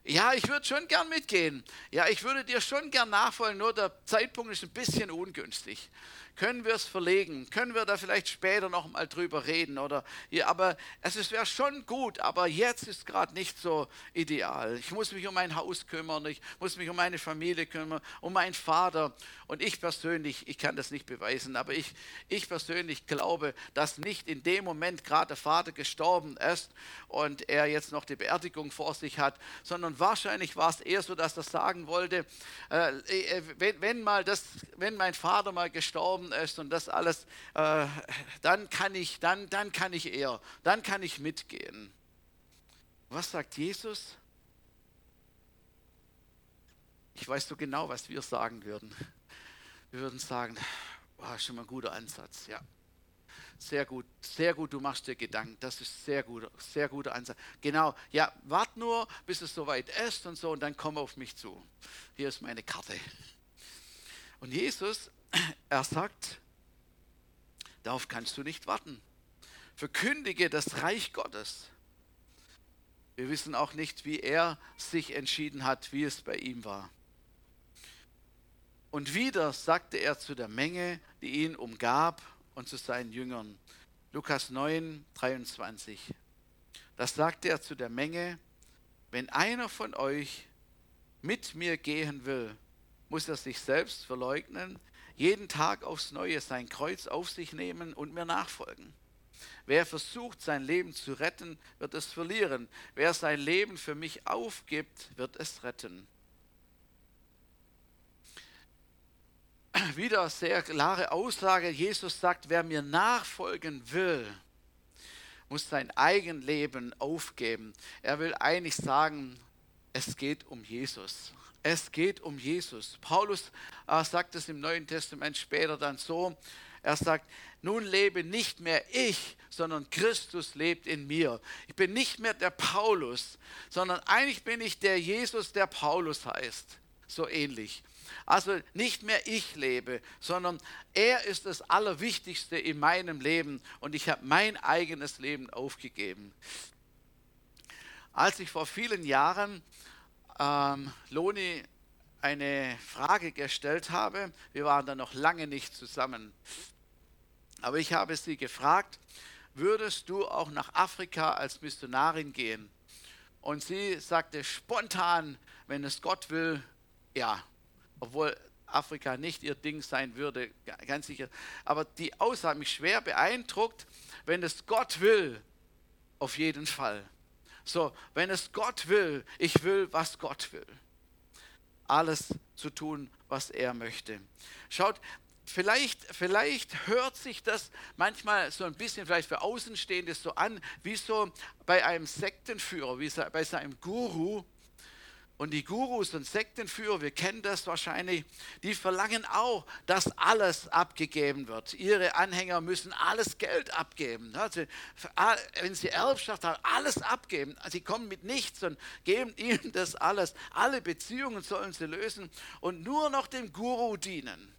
[0.04, 1.64] Ja, ich würde schon gern mitgehen.
[1.90, 5.88] Ja, ich würde dir schon gern nachfolgen, nur der Zeitpunkt ist ein bisschen ungünstig.
[6.36, 7.48] Können wir es verlegen?
[7.50, 9.78] Können wir da vielleicht später noch mal drüber reden?
[9.78, 14.78] Oder, ja, aber es wäre schon gut, aber jetzt ist gerade nicht so ideal.
[14.78, 18.32] Ich muss mich um mein Haus kümmern, ich muss mich um meine Familie kümmern, um
[18.32, 19.12] meinen Vater.
[19.46, 21.92] Und ich persönlich, ich kann das nicht beweisen, aber ich,
[22.28, 26.70] ich persönlich glaube, dass nicht in dem Moment gerade der Vater gestorben ist
[27.08, 31.14] und er jetzt noch die Beerdigung vor sich hat, sondern wahrscheinlich war es eher so,
[31.14, 32.24] dass er sagen wollte,
[32.70, 34.44] äh, äh wenn, wenn, mal das,
[34.76, 37.86] wenn mein Vater mal gestorben gestorben ist und das alles, äh,
[38.40, 41.92] dann kann ich, dann, dann kann ich eher, dann kann ich mitgehen.
[43.10, 44.16] Was sagt Jesus?
[47.14, 48.94] Ich weiß so genau, was wir sagen würden.
[49.90, 50.56] Wir würden sagen,
[51.18, 52.60] oh, schon mal ein guter Ansatz, ja.
[53.58, 55.56] Sehr gut, sehr gut, du machst dir Gedanken.
[55.60, 57.38] Das ist sehr gut, sehr guter Ansatz.
[57.60, 61.36] Genau, ja, wart nur, bis es soweit ist und so und dann komm auf mich
[61.36, 61.62] zu.
[62.16, 62.98] Hier ist meine Karte.
[64.40, 65.10] Und Jesus
[65.68, 66.40] er sagt,
[67.82, 69.00] darauf kannst du nicht warten.
[69.74, 71.68] Verkündige das Reich Gottes.
[73.16, 76.90] Wir wissen auch nicht, wie er sich entschieden hat, wie es bei ihm war.
[78.90, 82.22] Und wieder sagte er zu der Menge, die ihn umgab
[82.54, 83.58] und zu seinen Jüngern.
[84.12, 86.12] Lukas 9, 23.
[86.96, 88.38] Das sagte er zu der Menge,
[89.10, 90.46] wenn einer von euch
[91.22, 92.54] mit mir gehen will,
[93.08, 94.78] muss er sich selbst verleugnen,
[95.22, 98.92] jeden Tag aufs Neue sein Kreuz auf sich nehmen und mir nachfolgen.
[99.66, 102.68] Wer versucht, sein Leben zu retten, wird es verlieren.
[102.96, 106.08] Wer sein Leben für mich aufgibt, wird es retten.
[109.94, 111.70] Wieder sehr klare Aussage.
[111.70, 114.26] Jesus sagt, wer mir nachfolgen will,
[115.48, 117.74] muss sein Eigenleben aufgeben.
[118.02, 119.38] Er will eigentlich sagen,
[119.92, 121.32] es geht um Jesus.
[121.62, 122.98] Es geht um Jesus.
[123.00, 123.52] Paulus
[123.86, 126.36] äh, sagt es im Neuen Testament später dann so.
[126.82, 131.40] Er sagt, nun lebe nicht mehr ich, sondern Christus lebt in mir.
[131.68, 133.38] Ich bin nicht mehr der Paulus,
[133.70, 136.78] sondern eigentlich bin ich der Jesus, der Paulus heißt.
[137.06, 137.84] So ähnlich.
[138.26, 140.58] Also nicht mehr ich lebe, sondern
[140.94, 146.32] er ist das Allerwichtigste in meinem Leben und ich habe mein eigenes Leben aufgegeben.
[148.12, 149.62] Als ich vor vielen Jahren
[150.42, 151.62] ähm, Loni
[152.20, 156.32] eine Frage gestellt habe, wir waren da noch lange nicht zusammen,
[157.60, 158.98] aber ich habe sie gefragt,
[159.54, 162.70] würdest du auch nach Afrika als Missionarin gehen?
[163.40, 166.62] Und sie sagte spontan, wenn es Gott will,
[167.14, 167.42] ja
[168.02, 170.50] obwohl Afrika nicht ihr Ding sein würde,
[170.88, 171.28] ganz sicher.
[171.64, 173.86] Aber die Aussage hat mich schwer beeindruckt,
[174.26, 175.40] wenn es Gott will,
[176.18, 177.04] auf jeden Fall.
[177.64, 180.66] So, wenn es Gott will, ich will, was Gott will.
[181.86, 184.20] Alles zu tun, was er möchte.
[184.68, 185.00] Schaut,
[185.44, 190.96] vielleicht, vielleicht hört sich das manchmal so ein bisschen vielleicht für Außenstehende so an, wie
[190.96, 191.32] so
[191.66, 194.44] bei einem Sektenführer, wie bei seinem Guru,
[195.38, 198.24] und die Gurus und Sektenführer, wir kennen das wahrscheinlich,
[198.62, 201.74] die verlangen auch, dass alles abgegeben wird.
[201.74, 204.34] Ihre Anhänger müssen alles Geld abgeben.
[204.36, 204.64] Also,
[205.60, 207.56] wenn sie Erbschaft haben, alles abgeben.
[207.70, 210.34] Sie kommen mit nichts und geben ihnen das alles.
[210.52, 214.54] Alle Beziehungen sollen sie lösen und nur noch dem Guru dienen.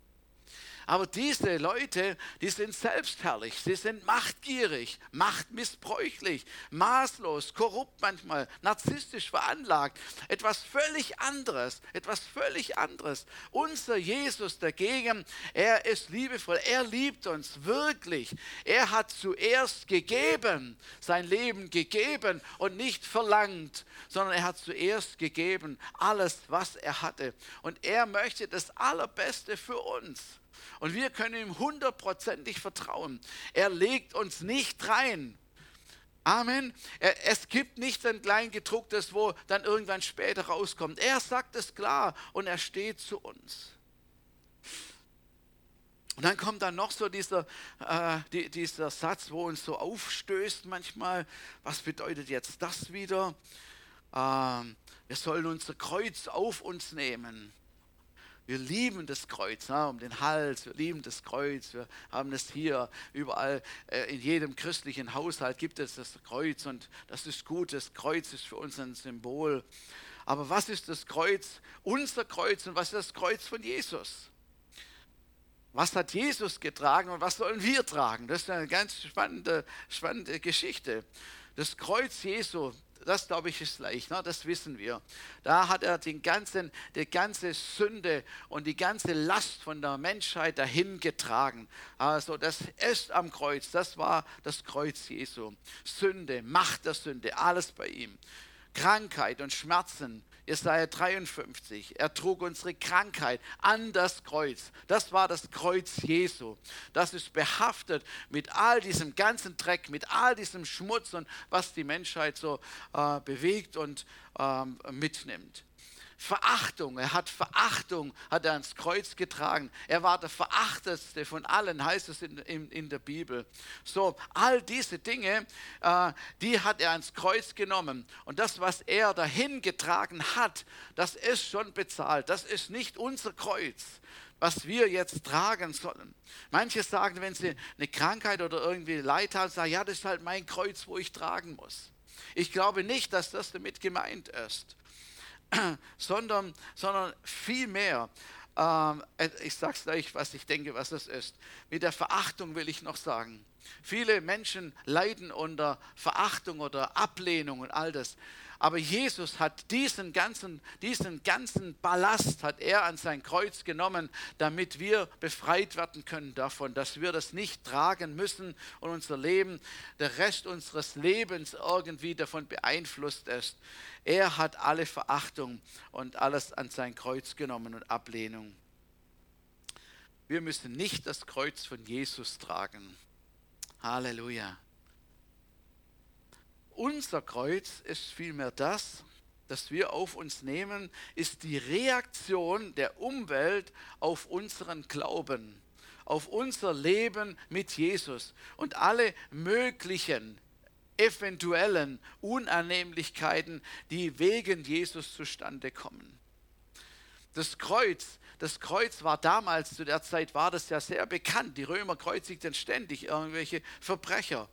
[0.85, 9.97] Aber diese Leute, die sind selbstherrlich, sie sind machtgierig, machtmissbräuchlich, maßlos, korrupt manchmal, narzisstisch veranlagt.
[10.27, 13.25] Etwas völlig anderes, etwas völlig anderes.
[13.51, 18.35] Unser Jesus dagegen, er ist liebevoll, er liebt uns wirklich.
[18.65, 25.79] Er hat zuerst gegeben, sein Leben gegeben und nicht verlangt, sondern er hat zuerst gegeben,
[25.93, 27.33] alles, was er hatte.
[27.61, 30.19] Und er möchte das Allerbeste für uns.
[30.79, 33.19] Und wir können ihm hundertprozentig vertrauen.
[33.53, 35.37] Er legt uns nicht rein.
[36.23, 36.73] Amen.
[36.99, 40.99] Es gibt nicht ein Kleingedrucktes, wo dann irgendwann später rauskommt.
[40.99, 43.73] Er sagt es klar und er steht zu uns.
[46.15, 47.45] Und dann kommt dann noch so dieser,
[47.79, 51.25] äh, die, dieser Satz, wo uns so aufstößt manchmal.
[51.63, 53.33] Was bedeutet jetzt das wieder?
[54.11, 57.51] Äh, wir sollen unser Kreuz auf uns nehmen.
[58.45, 62.51] Wir lieben das Kreuz ne, um den Hals, wir lieben das Kreuz, wir haben es
[62.51, 67.71] hier überall, äh, in jedem christlichen Haushalt gibt es das Kreuz und das ist gut,
[67.71, 69.63] das Kreuz ist für uns ein Symbol.
[70.25, 74.29] Aber was ist das Kreuz, unser Kreuz und was ist das Kreuz von Jesus?
[75.71, 78.27] Was hat Jesus getragen und was sollen wir tragen?
[78.27, 81.03] Das ist eine ganz spannende, spannende Geschichte.
[81.55, 82.73] Das Kreuz Jesu,
[83.05, 84.21] das glaube ich ist leicht, ne?
[84.23, 85.01] das wissen wir.
[85.43, 90.57] Da hat er den ganzen, die ganze Sünde und die ganze Last von der Menschheit
[90.57, 91.67] dahin getragen.
[91.97, 92.59] Also das
[92.91, 95.53] ist am Kreuz, das war das Kreuz Jesu.
[95.83, 98.17] Sünde, Macht der Sünde, alles bei ihm.
[98.73, 101.99] Krankheit und Schmerzen, Jesaja 53.
[101.99, 104.71] Er trug unsere Krankheit an das Kreuz.
[104.87, 106.57] Das war das Kreuz Jesu.
[106.91, 111.83] Das ist behaftet mit all diesem ganzen Dreck, mit all diesem Schmutz und was die
[111.83, 112.59] Menschheit so
[112.93, 114.05] äh, bewegt und
[114.37, 115.63] ähm, mitnimmt.
[116.23, 116.97] Verachtung.
[116.97, 119.69] Er hat Verachtung, hat er ans Kreuz getragen.
[119.89, 123.45] Er war der verachtetste von allen, heißt es in, in, in der Bibel.
[123.83, 125.45] So, all diese Dinge,
[125.81, 128.07] äh, die hat er ans Kreuz genommen.
[128.23, 132.29] Und das, was er dahin getragen hat, das ist schon bezahlt.
[132.29, 133.83] Das ist nicht unser Kreuz
[134.39, 136.13] was wir jetzt tragen sollen.
[136.51, 140.21] Manche sagen, wenn sie eine Krankheit oder irgendwie Leid haben, sagen, ja, das ist halt
[140.21, 141.93] mein Kreuz, wo ich tragen muss.
[142.35, 144.75] Ich glaube nicht, dass das damit gemeint ist.
[145.97, 148.09] sondern, sondern vielmehr,
[148.55, 151.35] ähm, äh, ich sage es gleich, was ich denke, was es ist.
[151.69, 153.43] Mit der Verachtung will ich noch sagen.
[153.81, 158.17] Viele Menschen leiden unter Verachtung oder Ablehnung und all das.
[158.63, 164.79] Aber Jesus hat diesen ganzen, diesen ganzen Ballast hat er an sein Kreuz genommen, damit
[164.79, 169.59] wir befreit werden können davon, dass wir das nicht tragen müssen und unser Leben,
[169.99, 173.57] der Rest unseres Lebens irgendwie davon beeinflusst ist.
[174.05, 175.59] Er hat alle Verachtung
[175.91, 178.55] und alles an sein Kreuz genommen und Ablehnung.
[180.29, 182.95] Wir müssen nicht das Kreuz von Jesus tragen.
[183.81, 184.57] Halleluja.
[186.75, 189.03] Unser Kreuz ist vielmehr das,
[189.47, 195.61] das wir auf uns nehmen, ist die Reaktion der Umwelt auf unseren Glauben,
[196.05, 200.39] auf unser Leben mit Jesus und alle möglichen
[200.97, 206.19] eventuellen Unannehmlichkeiten, die wegen Jesus zustande kommen.
[207.33, 211.57] Das Kreuz, das Kreuz war damals, zu der Zeit war das ja sehr bekannt.
[211.57, 214.49] Die Römer kreuzigten ständig irgendwelche Verbrecher.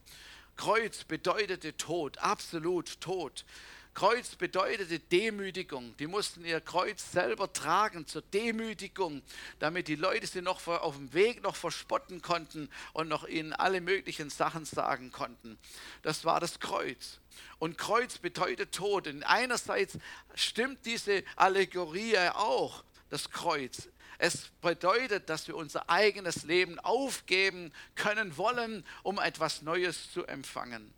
[0.56, 3.44] Kreuz bedeutete Tod, absolut Tod.
[3.92, 5.96] Kreuz bedeutete Demütigung.
[5.98, 9.20] Die mussten ihr Kreuz selber tragen zur Demütigung,
[9.58, 13.80] damit die Leute sie noch auf dem Weg noch verspotten konnten und noch ihnen alle
[13.80, 15.58] möglichen Sachen sagen konnten.
[16.02, 17.18] Das war das Kreuz.
[17.58, 19.08] Und Kreuz bedeutet Tod.
[19.08, 19.98] Und einerseits
[20.34, 23.88] stimmt diese Allegorie auch, das Kreuz.
[24.22, 30.92] Es bedeutet, dass wir unser eigenes Leben aufgeben können wollen, um etwas Neues zu empfangen.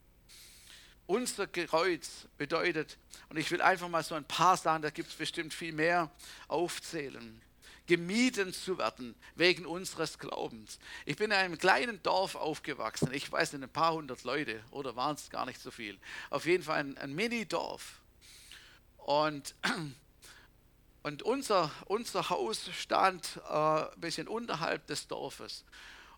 [1.07, 5.15] Unser Kreuz bedeutet, und ich will einfach mal so ein paar sagen, da gibt es
[5.15, 6.11] bestimmt viel mehr,
[6.49, 7.41] aufzählen.
[7.87, 10.81] Gemieden zu werden wegen unseres Glaubens.
[11.07, 13.13] Ich bin in einem kleinen Dorf aufgewachsen.
[13.13, 15.97] Ich weiß nicht, ein paar hundert Leute oder waren es gar nicht so viel.
[16.31, 18.01] Auf jeden Fall ein, ein Mini-Dorf.
[18.97, 19.55] Und
[21.03, 25.65] und unser, unser Haus stand äh, ein bisschen unterhalb des Dorfes.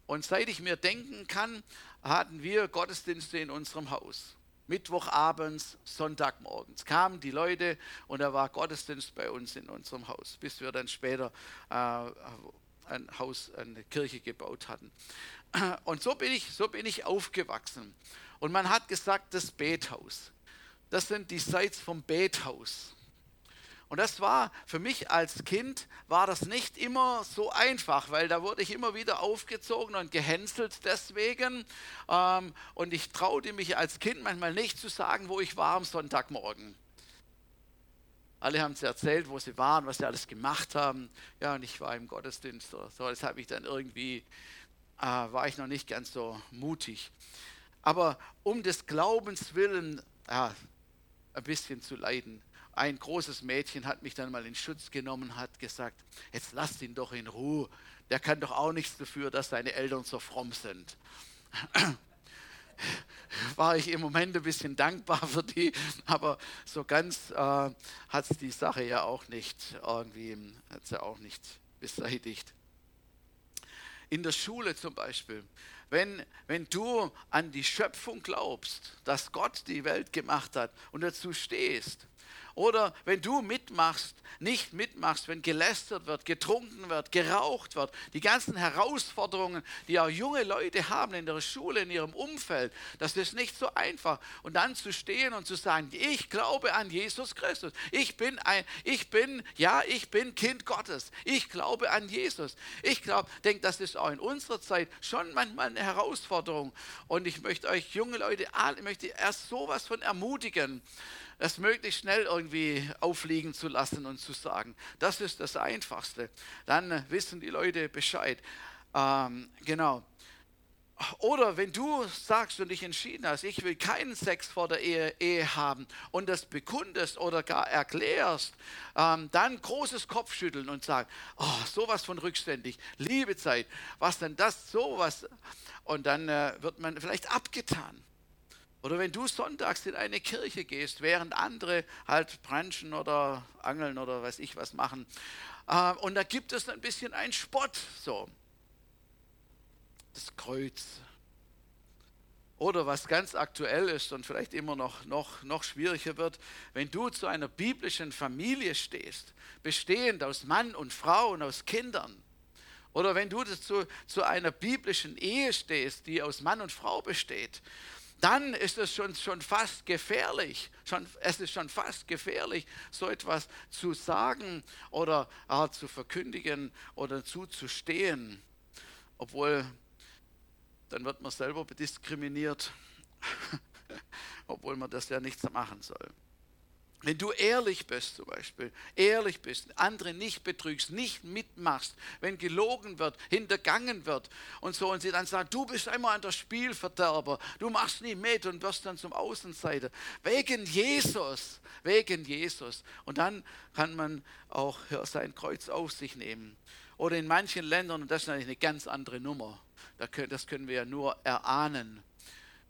[0.07, 1.63] Und seit ich mir denken kann,
[2.03, 4.37] hatten wir Gottesdienste in unserem Haus.
[4.67, 10.61] Mittwochabends, Sonntagmorgens kamen die Leute und da war Gottesdienst bei uns in unserem Haus, bis
[10.61, 11.33] wir dann später
[11.69, 11.75] äh,
[12.87, 14.91] ein Haus, eine Kirche gebaut hatten.
[15.85, 17.95] Und so bin ich, so bin ich aufgewachsen.
[18.41, 20.33] Und man hat gesagt, das Bethaus.
[20.91, 22.95] Das sind die Sites vom Bethaus.
[23.95, 28.43] Und das war für mich als Kind, war das nicht immer so einfach, weil da
[28.43, 31.65] wurde ich immer wieder aufgezogen und gehänselt deswegen.
[32.09, 35.85] Ähm, und ich traute mich als Kind manchmal nicht zu sagen, wo ich war am
[35.85, 36.75] Sonntagmorgen.
[38.41, 41.09] Alle haben es erzählt, wo sie waren, was sie alles gemacht haben.
[41.39, 42.71] Ja, und ich war im Gottesdienst.
[42.73, 44.25] So, das habe ich dann irgendwie,
[45.01, 47.13] äh, war ich noch nicht ganz so mutig.
[47.83, 50.53] Aber um des Glaubens willen, ja,
[51.35, 52.43] ein bisschen zu leiden,
[52.77, 56.95] ein großes Mädchen hat mich dann mal in Schutz genommen, hat gesagt, jetzt lasst ihn
[56.95, 57.69] doch in Ruhe,
[58.11, 60.97] der kann doch auch nichts dafür, dass seine Eltern so fromm sind.
[63.57, 65.73] War ich im Moment ein bisschen dankbar für die,
[66.07, 70.37] aber so ganz äh, hat es die Sache ja auch nicht irgendwie,
[70.71, 71.43] hat sie auch nicht
[71.81, 72.53] beseitigt.
[74.11, 75.45] In der Schule zum Beispiel,
[75.91, 81.33] wenn, wenn du an die Schöpfung glaubst, dass Gott die Welt gemacht hat und dazu
[81.33, 82.07] stehst,
[82.55, 88.57] oder wenn du mitmachst, nicht mitmachst, wenn gelästert wird, getrunken wird, geraucht wird, die ganzen
[88.57, 93.59] Herausforderungen, die auch junge Leute haben in der Schule, in ihrem Umfeld, das ist nicht
[93.59, 94.19] so einfach.
[94.43, 97.73] Und dann zu stehen und zu sagen, ich glaube an Jesus Christus.
[97.91, 101.11] Ich bin ein, ich bin, ja, ich bin Kind Gottes.
[101.25, 102.57] Ich glaube an Jesus.
[102.83, 106.73] Ich glaube, denke, das ist auch in unserer Zeit schon manchmal eine Herausforderung.
[107.09, 110.83] Und ich möchte euch junge Leute, ich möchte erst sowas von ermutigen
[111.39, 114.75] es möglichst schnell irgendwie aufliegen zu lassen und zu sagen.
[114.99, 116.31] Das ist das Einfachste.
[116.67, 118.39] Dann wissen die Leute Bescheid.
[118.95, 120.05] Ähm, genau.
[121.19, 125.13] Oder wenn du sagst und dich entschieden hast, ich will keinen Sex vor der Ehe,
[125.19, 128.55] Ehe haben und das bekundest oder gar erklärst,
[128.95, 133.67] ähm, dann großes Kopfschütteln und sagen, oh, sowas von rückständig, Liebezeit,
[133.99, 135.27] was denn das, sowas.
[135.83, 138.03] Und dann äh, wird man vielleicht abgetan.
[138.85, 144.23] Oder wenn du sonntags in eine Kirche gehst, während andere halt branchen oder angeln oder
[144.23, 145.07] weiß ich was machen.
[145.67, 148.29] Äh, und da gibt es ein bisschen einen Spott, so.
[150.13, 151.01] Das Kreuz.
[152.59, 156.39] Oder was ganz aktuell ist und vielleicht immer noch, noch, noch schwieriger wird,
[156.75, 162.23] wenn du zu einer biblischen Familie stehst, bestehend aus Mann und Frau und aus Kindern,
[162.93, 167.63] oder wenn du zu, zu einer biblischen Ehe stehst, die aus Mann und Frau besteht,
[168.21, 170.71] dann ist es schon, schon fast gefährlich.
[170.85, 177.25] Schon, es ist schon fast gefährlich, so etwas zu sagen oder äh, zu verkündigen oder
[177.25, 178.43] zuzustehen.
[179.19, 179.67] Obwohl,
[180.89, 182.73] dann wird man selber diskriminiert,
[184.47, 186.11] obwohl man das ja nicht machen soll.
[187.05, 192.99] Wenn du ehrlich bist zum Beispiel, ehrlich bist, andere nicht betrügst, nicht mitmachst, wenn gelogen
[192.99, 194.31] wird, hintergangen wird
[194.63, 198.15] und so und sie dann sagen, du bist einmal ein der Spielverderber, du machst nie
[198.15, 199.91] mit und wirst dann zum Außenseiter.
[200.23, 202.83] Wegen Jesus, wegen Jesus.
[203.05, 203.45] Und dann
[203.75, 206.57] kann man auch sein Kreuz auf sich nehmen.
[206.97, 209.61] Oder in manchen Ländern, und das ist natürlich eine ganz andere Nummer,
[210.29, 212.03] das können wir ja nur erahnen,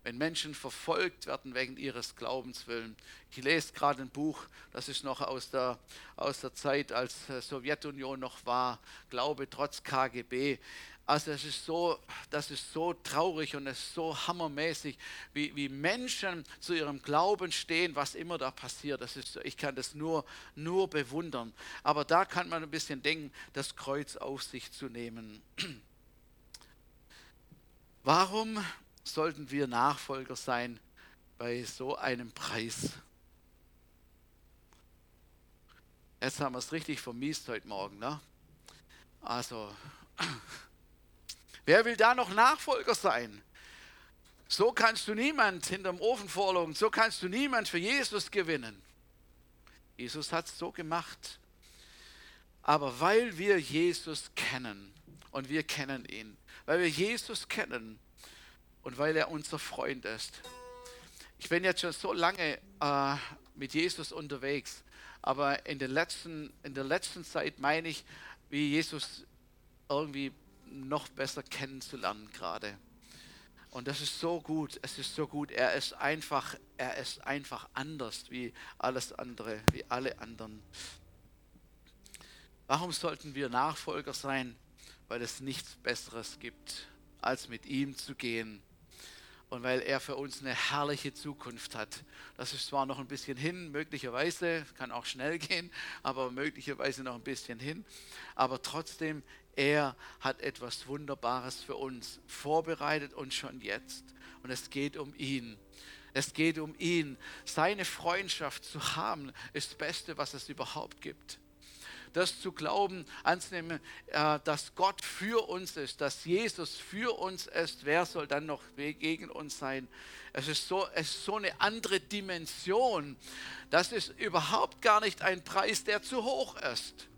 [0.05, 2.95] wenn Menschen verfolgt werden wegen ihres Glaubens willen.
[3.31, 5.79] Ich lese gerade ein Buch, das ist noch aus der,
[6.17, 8.79] aus der Zeit, als Sowjetunion noch war,
[9.11, 10.59] Glaube trotz KGB.
[11.07, 11.99] Also es ist so,
[12.31, 14.97] das ist so traurig und es ist so hammermäßig,
[15.35, 19.03] wie, wie Menschen zu ihrem Glauben stehen, was immer da passiert.
[19.03, 20.25] Das ist, ich kann das nur,
[20.55, 21.53] nur bewundern.
[21.83, 25.43] Aber da kann man ein bisschen denken, das Kreuz auf sich zu nehmen.
[28.03, 28.65] Warum
[29.05, 30.81] sollten wir Nachfolger sein
[31.39, 32.91] bei so einem Preis?
[36.21, 37.99] Jetzt haben wir es richtig vermiest heute Morgen.
[37.99, 38.19] Ne?
[39.21, 39.75] Also
[41.67, 43.43] Wer will da noch Nachfolger sein?
[44.49, 48.81] So kannst du niemand hinterm Ofen vorlogen, so kannst du niemand für Jesus gewinnen.
[49.97, 51.39] Jesus hat es so gemacht.
[52.63, 54.93] Aber weil wir Jesus kennen
[55.31, 56.37] und wir kennen ihn,
[56.67, 57.99] weil wir Jesus kennen
[58.85, 60.41] und weil er unser Freund ist.
[61.39, 63.17] Ich bin jetzt schon so lange äh,
[63.57, 64.85] mit Jesus unterwegs,
[65.23, 68.05] aber in, den letzten, in der letzten Zeit meine ich,
[68.51, 69.25] wie Jesus
[69.89, 70.33] irgendwie
[70.71, 72.77] noch besser kennenzulernen gerade.
[73.71, 75.51] Und das ist so gut, es ist so gut.
[75.51, 80.63] Er ist einfach, er ist einfach anders wie alles andere, wie alle anderen.
[82.67, 84.55] Warum sollten wir Nachfolger sein?
[85.09, 86.87] Weil es nichts Besseres gibt,
[87.21, 88.63] als mit ihm zu gehen
[89.55, 92.05] und weil er für uns eine herrliche Zukunft hat.
[92.37, 95.71] Das ist zwar noch ein bisschen hin, möglicherweise, kann auch schnell gehen,
[96.03, 97.85] aber möglicherweise noch ein bisschen hin,
[98.35, 99.23] aber trotzdem,
[99.57, 104.05] er hat etwas Wunderbares für uns vorbereitet und schon jetzt.
[104.43, 105.57] Und es geht um ihn.
[106.13, 107.17] Es geht um ihn.
[107.45, 111.39] Seine Freundschaft zu haben, ist das Beste, was es überhaupt gibt
[112.15, 117.85] das zu glauben, anzunehmen, äh, dass Gott für uns ist, dass Jesus für uns ist,
[117.85, 119.87] wer soll dann noch gegen uns sein?
[120.33, 123.17] Es ist so, es ist so eine andere Dimension.
[123.71, 127.09] Das ist überhaupt gar nicht ein Preis, der zu hoch ist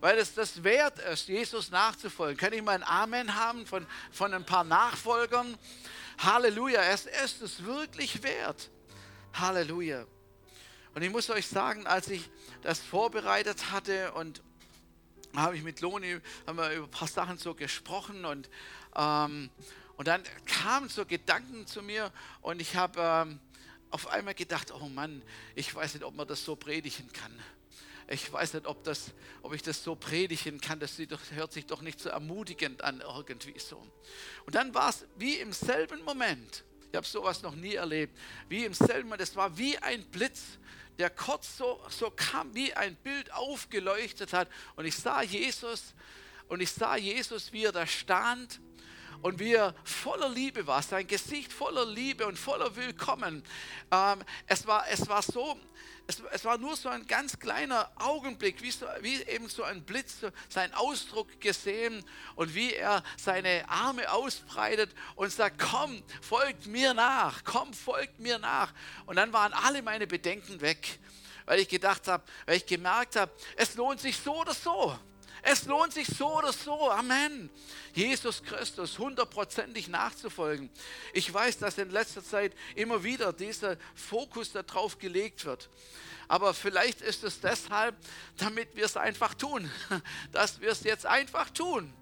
[0.00, 2.36] weil es das wert ist, Jesus nachzufolgen.
[2.36, 5.56] Kann ich mal ein Amen haben von, von ein paar Nachfolgern?
[6.18, 8.68] Halleluja, es ist es wirklich wert.
[9.32, 10.04] Halleluja.
[10.94, 12.28] Und ich muss euch sagen, als ich
[12.64, 14.42] das vorbereitet hatte und
[15.36, 18.48] habe ich mit Loni haben wir über ein paar Sachen so gesprochen und,
[18.96, 19.50] ähm,
[19.96, 22.10] und dann kamen so Gedanken zu mir
[22.40, 23.40] und ich habe ähm,
[23.90, 25.22] auf einmal gedacht, oh Mann,
[25.54, 27.32] ich weiß nicht, ob man das so predigen kann.
[28.08, 29.12] Ich weiß nicht, ob, das,
[29.42, 30.80] ob ich das so predigen kann.
[30.80, 30.98] Das
[31.30, 33.76] hört sich doch nicht so ermutigend an irgendwie so.
[34.46, 36.64] Und dann war es wie im selben Moment.
[36.94, 38.16] Ich habe sowas noch nie erlebt.
[38.48, 39.20] Wie im selben Moment.
[39.20, 40.60] Es war wie ein Blitz
[40.96, 44.48] der kurz so, so kam, wie ein Bild aufgeleuchtet hat.
[44.76, 45.92] Und ich sah Jesus
[46.46, 48.60] und ich sah Jesus, wie er da stand
[49.24, 53.42] und wie er voller Liebe war, sein Gesicht voller Liebe und voller Willkommen.
[53.90, 55.58] Ähm, es, war, es war so,
[56.06, 59.82] es, es, war nur so ein ganz kleiner Augenblick, wie, so, wie eben so ein
[59.82, 62.04] Blitz, so sein Ausdruck gesehen
[62.36, 68.38] und wie er seine Arme ausbreitet und sagt, komm, folgt mir nach, komm, folgt mir
[68.38, 68.74] nach.
[69.06, 70.98] Und dann waren alle meine Bedenken weg,
[71.46, 74.98] weil ich gedacht habe, weil ich gemerkt habe, es lohnt sich so oder so.
[75.46, 76.90] Es lohnt sich so oder so.
[76.90, 77.50] Amen.
[77.92, 80.70] Jesus Christus hundertprozentig nachzufolgen.
[81.12, 85.68] Ich weiß, dass in letzter Zeit immer wieder dieser Fokus darauf gelegt wird.
[86.28, 87.94] Aber vielleicht ist es deshalb,
[88.38, 89.70] damit wir es einfach tun.
[90.32, 91.92] Dass wir es jetzt einfach tun.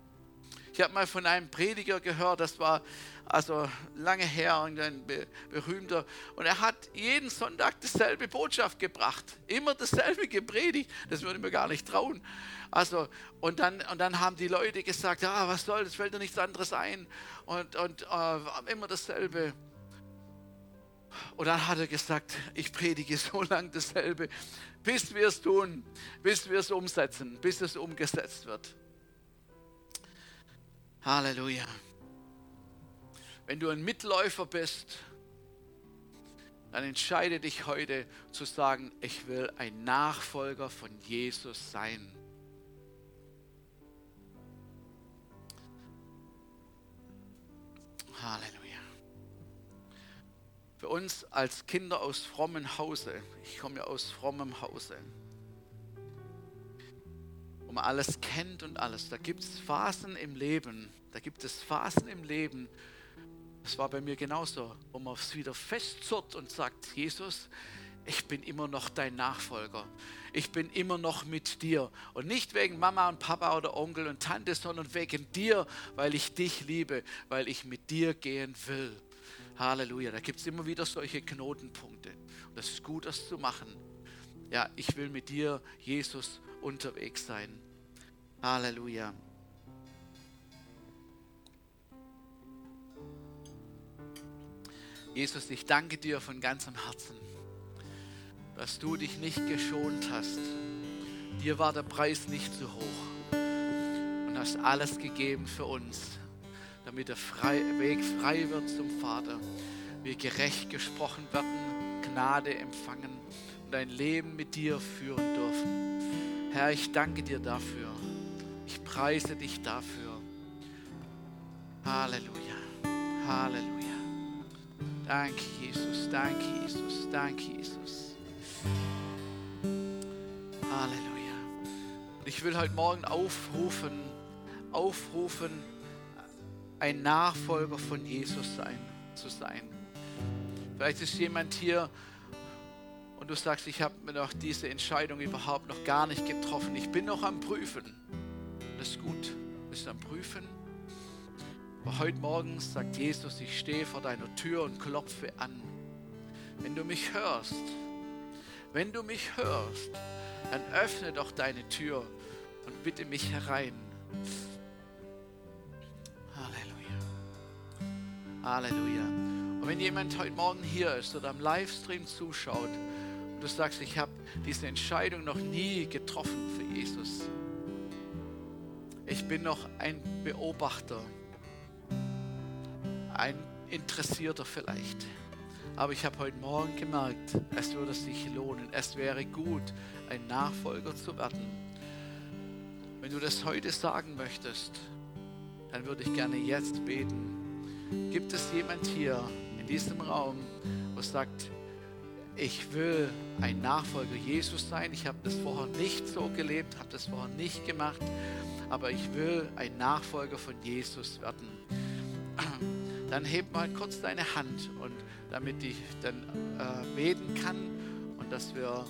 [0.72, 2.80] Ich habe mal von einem Prediger gehört, das war
[3.26, 5.04] also lange her, ein
[5.50, 6.04] berühmter,
[6.36, 11.50] und er hat jeden Sonntag dieselbe Botschaft gebracht, immer dasselbe gepredigt, das würde ich mir
[11.50, 12.24] gar nicht trauen.
[12.70, 13.08] Also,
[13.40, 16.38] und dann, und dann haben die Leute gesagt, ah, was soll, das fällt dir nichts
[16.38, 17.06] anderes ein,
[17.46, 19.54] und, und äh, immer dasselbe.
[21.36, 24.28] Und dann hat er gesagt, ich predige so lange dasselbe,
[24.82, 25.84] bis wir es tun,
[26.22, 28.74] bis wir es umsetzen, bis es umgesetzt wird.
[31.02, 31.66] Halleluja.
[33.46, 34.98] Wenn du ein Mitläufer bist,
[36.70, 42.10] dann entscheide dich heute zu sagen, ich will ein Nachfolger von Jesus sein.
[48.22, 48.62] Halleluja.
[50.76, 54.96] Für uns als Kinder aus frommen Hause, ich komme ja aus frommem Hause,
[57.66, 59.10] wo man alles kennt und alles.
[59.10, 62.68] Da gibt es Phasen im Leben, da gibt es Phasen im Leben,
[63.62, 67.48] das war bei mir genauso, wo man es wieder festzurrt und sagt, Jesus,
[68.04, 69.86] ich bin immer noch dein Nachfolger.
[70.32, 71.90] Ich bin immer noch mit dir.
[72.14, 76.34] Und nicht wegen Mama und Papa oder Onkel und Tante, sondern wegen dir, weil ich
[76.34, 79.00] dich liebe, weil ich mit dir gehen will.
[79.58, 80.10] Halleluja.
[80.10, 82.10] Da gibt es immer wieder solche Knotenpunkte.
[82.48, 83.68] Und das ist gut, das zu machen.
[84.50, 87.56] Ja, ich will mit dir, Jesus, unterwegs sein.
[88.42, 89.14] Halleluja.
[95.14, 97.16] Jesus, ich danke dir von ganzem Herzen,
[98.56, 100.38] dass du dich nicht geschont hast.
[101.42, 103.32] Dir war der Preis nicht zu hoch
[104.26, 106.18] und hast alles gegeben für uns,
[106.86, 107.16] damit der
[107.78, 109.38] Weg frei wird zum Vater.
[110.02, 113.10] Wir gerecht gesprochen werden, Gnade empfangen
[113.66, 116.52] und ein Leben mit dir führen dürfen.
[116.52, 117.88] Herr, ich danke dir dafür.
[118.66, 120.20] Ich preise dich dafür.
[121.84, 122.56] Halleluja.
[123.26, 123.71] Halleluja.
[125.06, 126.08] Danke, Jesus.
[126.10, 127.08] Danke, Jesus.
[127.10, 128.16] Danke, Jesus.
[130.70, 131.34] Halleluja.
[132.24, 134.00] Ich will heute Morgen aufrufen,
[134.70, 135.50] aufrufen,
[136.78, 138.78] ein Nachfolger von Jesus sein,
[139.14, 139.62] zu sein.
[140.76, 141.90] Vielleicht ist jemand hier
[143.20, 146.74] und du sagst, ich habe mir noch diese Entscheidung überhaupt noch gar nicht getroffen.
[146.74, 147.94] Ich bin noch am Prüfen.
[148.78, 149.28] Das ist gut.
[149.28, 150.61] Du bist am Prüfen.
[151.84, 155.60] Aber heute Morgen sagt Jesus, ich stehe vor deiner Tür und klopfe an.
[156.60, 157.56] Wenn du mich hörst,
[158.72, 159.90] wenn du mich hörst,
[160.52, 162.06] dann öffne doch deine Tür
[162.66, 163.72] und bitte mich herein.
[166.36, 167.00] Halleluja.
[168.44, 169.04] Halleluja.
[169.60, 172.70] Und wenn jemand heute Morgen hier ist oder am Livestream zuschaut
[173.34, 174.12] und du sagst, ich habe
[174.46, 177.22] diese Entscheidung noch nie getroffen für Jesus.
[179.06, 181.00] Ich bin noch ein Beobachter
[183.14, 183.36] ein
[183.70, 185.06] Interessierter vielleicht.
[185.76, 188.68] Aber ich habe heute Morgen gemerkt, es würde sich lohnen.
[188.72, 189.62] Es wäre gut,
[190.10, 191.40] ein Nachfolger zu werden.
[193.00, 194.78] Wenn du das heute sagen möchtest,
[195.72, 197.70] dann würde ich gerne jetzt beten.
[198.10, 199.22] Gibt es jemand hier
[199.58, 200.36] in diesem Raum,
[200.94, 201.50] der sagt,
[202.36, 203.08] ich will
[203.40, 204.92] ein Nachfolger Jesus sein.
[204.92, 208.00] Ich habe das vorher nicht so gelebt, habe das vorher nicht gemacht,
[208.70, 211.48] aber ich will ein Nachfolger von Jesus werden
[213.12, 214.94] dann heb mal kurz deine Hand und
[215.30, 216.22] damit ich dann
[216.58, 217.58] äh, beten kann
[218.16, 218.86] und dass wir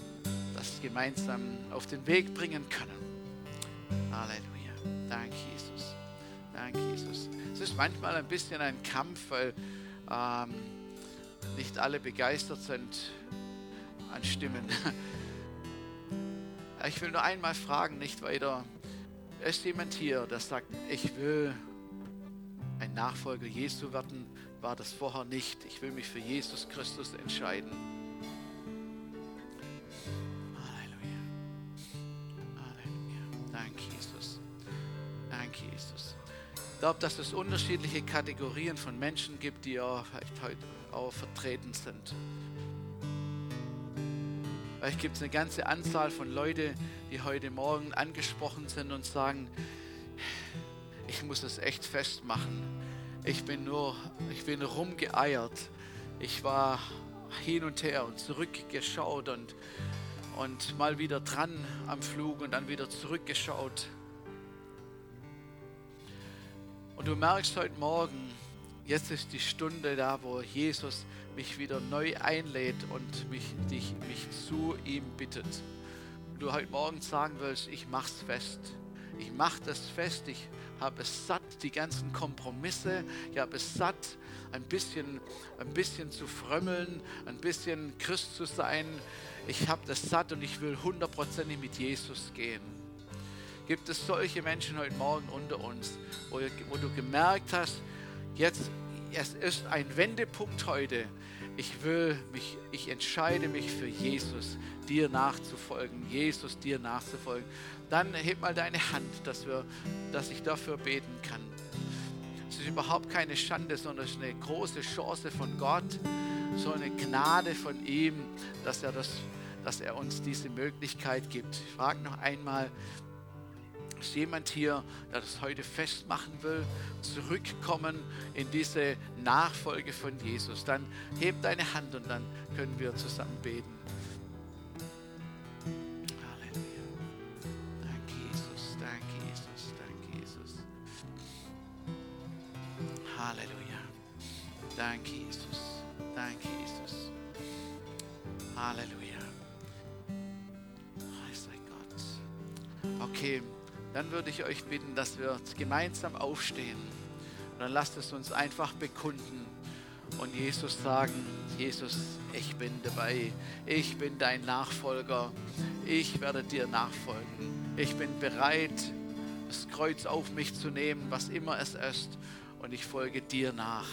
[0.54, 1.40] das gemeinsam
[1.72, 4.12] auf den Weg bringen können.
[4.12, 5.08] Halleluja.
[5.10, 5.96] Danke, Jesus.
[6.54, 7.28] Danke, Jesus.
[7.52, 9.54] Es ist manchmal ein bisschen ein Kampf, weil
[10.08, 10.54] ähm,
[11.56, 13.10] nicht alle begeistert sind
[14.14, 14.68] an Stimmen.
[16.84, 18.64] Ich will nur einmal fragen, nicht weiter.
[19.46, 21.54] Ist jemand hier, der sagt, ich will
[22.92, 24.26] ein Nachfolger Jesu werden,
[24.60, 25.64] war das vorher nicht.
[25.64, 27.70] Ich will mich für Jesus Christus entscheiden.
[30.54, 31.20] Halleluja.
[32.58, 33.22] Halleluja.
[33.50, 34.40] Danke, Jesus.
[35.30, 36.16] Danke, Jesus.
[36.74, 40.56] Ich glaube, dass es unterschiedliche Kategorien von Menschen gibt, die vielleicht heute
[40.92, 42.14] auch vertreten sind.
[44.80, 46.74] Vielleicht gibt es eine ganze Anzahl von Leuten,
[47.10, 49.48] die heute Morgen angesprochen sind und sagen,
[51.06, 52.81] ich muss es echt festmachen.
[53.24, 53.94] Ich bin nur,
[54.32, 55.52] ich bin rumgeeiert.
[56.18, 56.80] Ich war
[57.44, 59.54] hin und her und zurückgeschaut und,
[60.38, 61.52] und mal wieder dran
[61.86, 63.86] am Flug und dann wieder zurückgeschaut.
[66.96, 68.32] Und du merkst heute Morgen,
[68.86, 71.04] jetzt ist die Stunde da, wo Jesus
[71.36, 75.46] mich wieder neu einlädt und mich, dich, mich zu ihm bittet.
[76.32, 78.58] Und du heute Morgen sagen willst, ich mach's fest.
[79.22, 80.24] Ich mach das fest.
[80.26, 80.48] Ich
[80.80, 84.18] habe es satt, die ganzen Kompromisse, ich habe es satt,
[84.50, 85.20] ein bisschen,
[85.58, 88.86] ein bisschen zu frömmeln, ein bisschen Christ zu sein.
[89.46, 92.60] Ich habe das satt und ich will hundertprozentig mit Jesus gehen.
[93.68, 95.98] Gibt es solche Menschen heute Morgen unter uns,
[96.30, 97.80] wo, wo du gemerkt hast,
[98.34, 98.70] jetzt
[99.14, 101.04] es ist ein Wendepunkt heute.
[101.56, 104.56] Ich will mich, ich entscheide mich für Jesus,
[104.88, 107.44] dir nachzufolgen, Jesus dir nachzufolgen
[107.92, 109.66] dann heb mal deine Hand, dass, wir,
[110.12, 111.42] dass ich dafür beten kann.
[112.48, 116.00] Es ist überhaupt keine Schande, sondern es ist eine große Chance von Gott,
[116.56, 118.14] so eine Gnade von ihm,
[118.64, 119.10] dass er, das,
[119.62, 121.54] dass er uns diese Möglichkeit gibt.
[121.54, 122.70] Ich frage noch einmal,
[124.02, 124.82] ist jemand hier,
[125.12, 126.64] der das heute festmachen will,
[127.00, 127.98] zurückkommen
[128.34, 130.64] in diese Nachfolge von Jesus?
[130.64, 130.84] Dann
[131.20, 132.24] heb deine Hand und dann
[132.56, 133.70] können wir zusammen beten.
[143.16, 143.78] Halleluja.
[144.76, 145.84] Danke, Jesus.
[146.16, 147.12] Danke, Jesus.
[148.56, 149.22] Halleluja.
[150.98, 153.08] Preis sei Gott.
[153.08, 153.42] Okay,
[153.94, 156.78] dann würde ich euch bitten, dass wir gemeinsam aufstehen.
[157.52, 159.46] Und dann lasst es uns einfach bekunden.
[160.18, 161.26] und Jesus sagen,
[161.58, 161.96] Jesus,
[162.32, 163.32] ich bin dabei,
[163.64, 165.32] ich bin dein Nachfolger,
[165.86, 168.92] ich werde dir nachfolgen, ich bin bereit,
[169.48, 172.18] das Kreuz auf mich zu nehmen, was immer es ist,
[172.60, 173.88] und ich folge dir nach.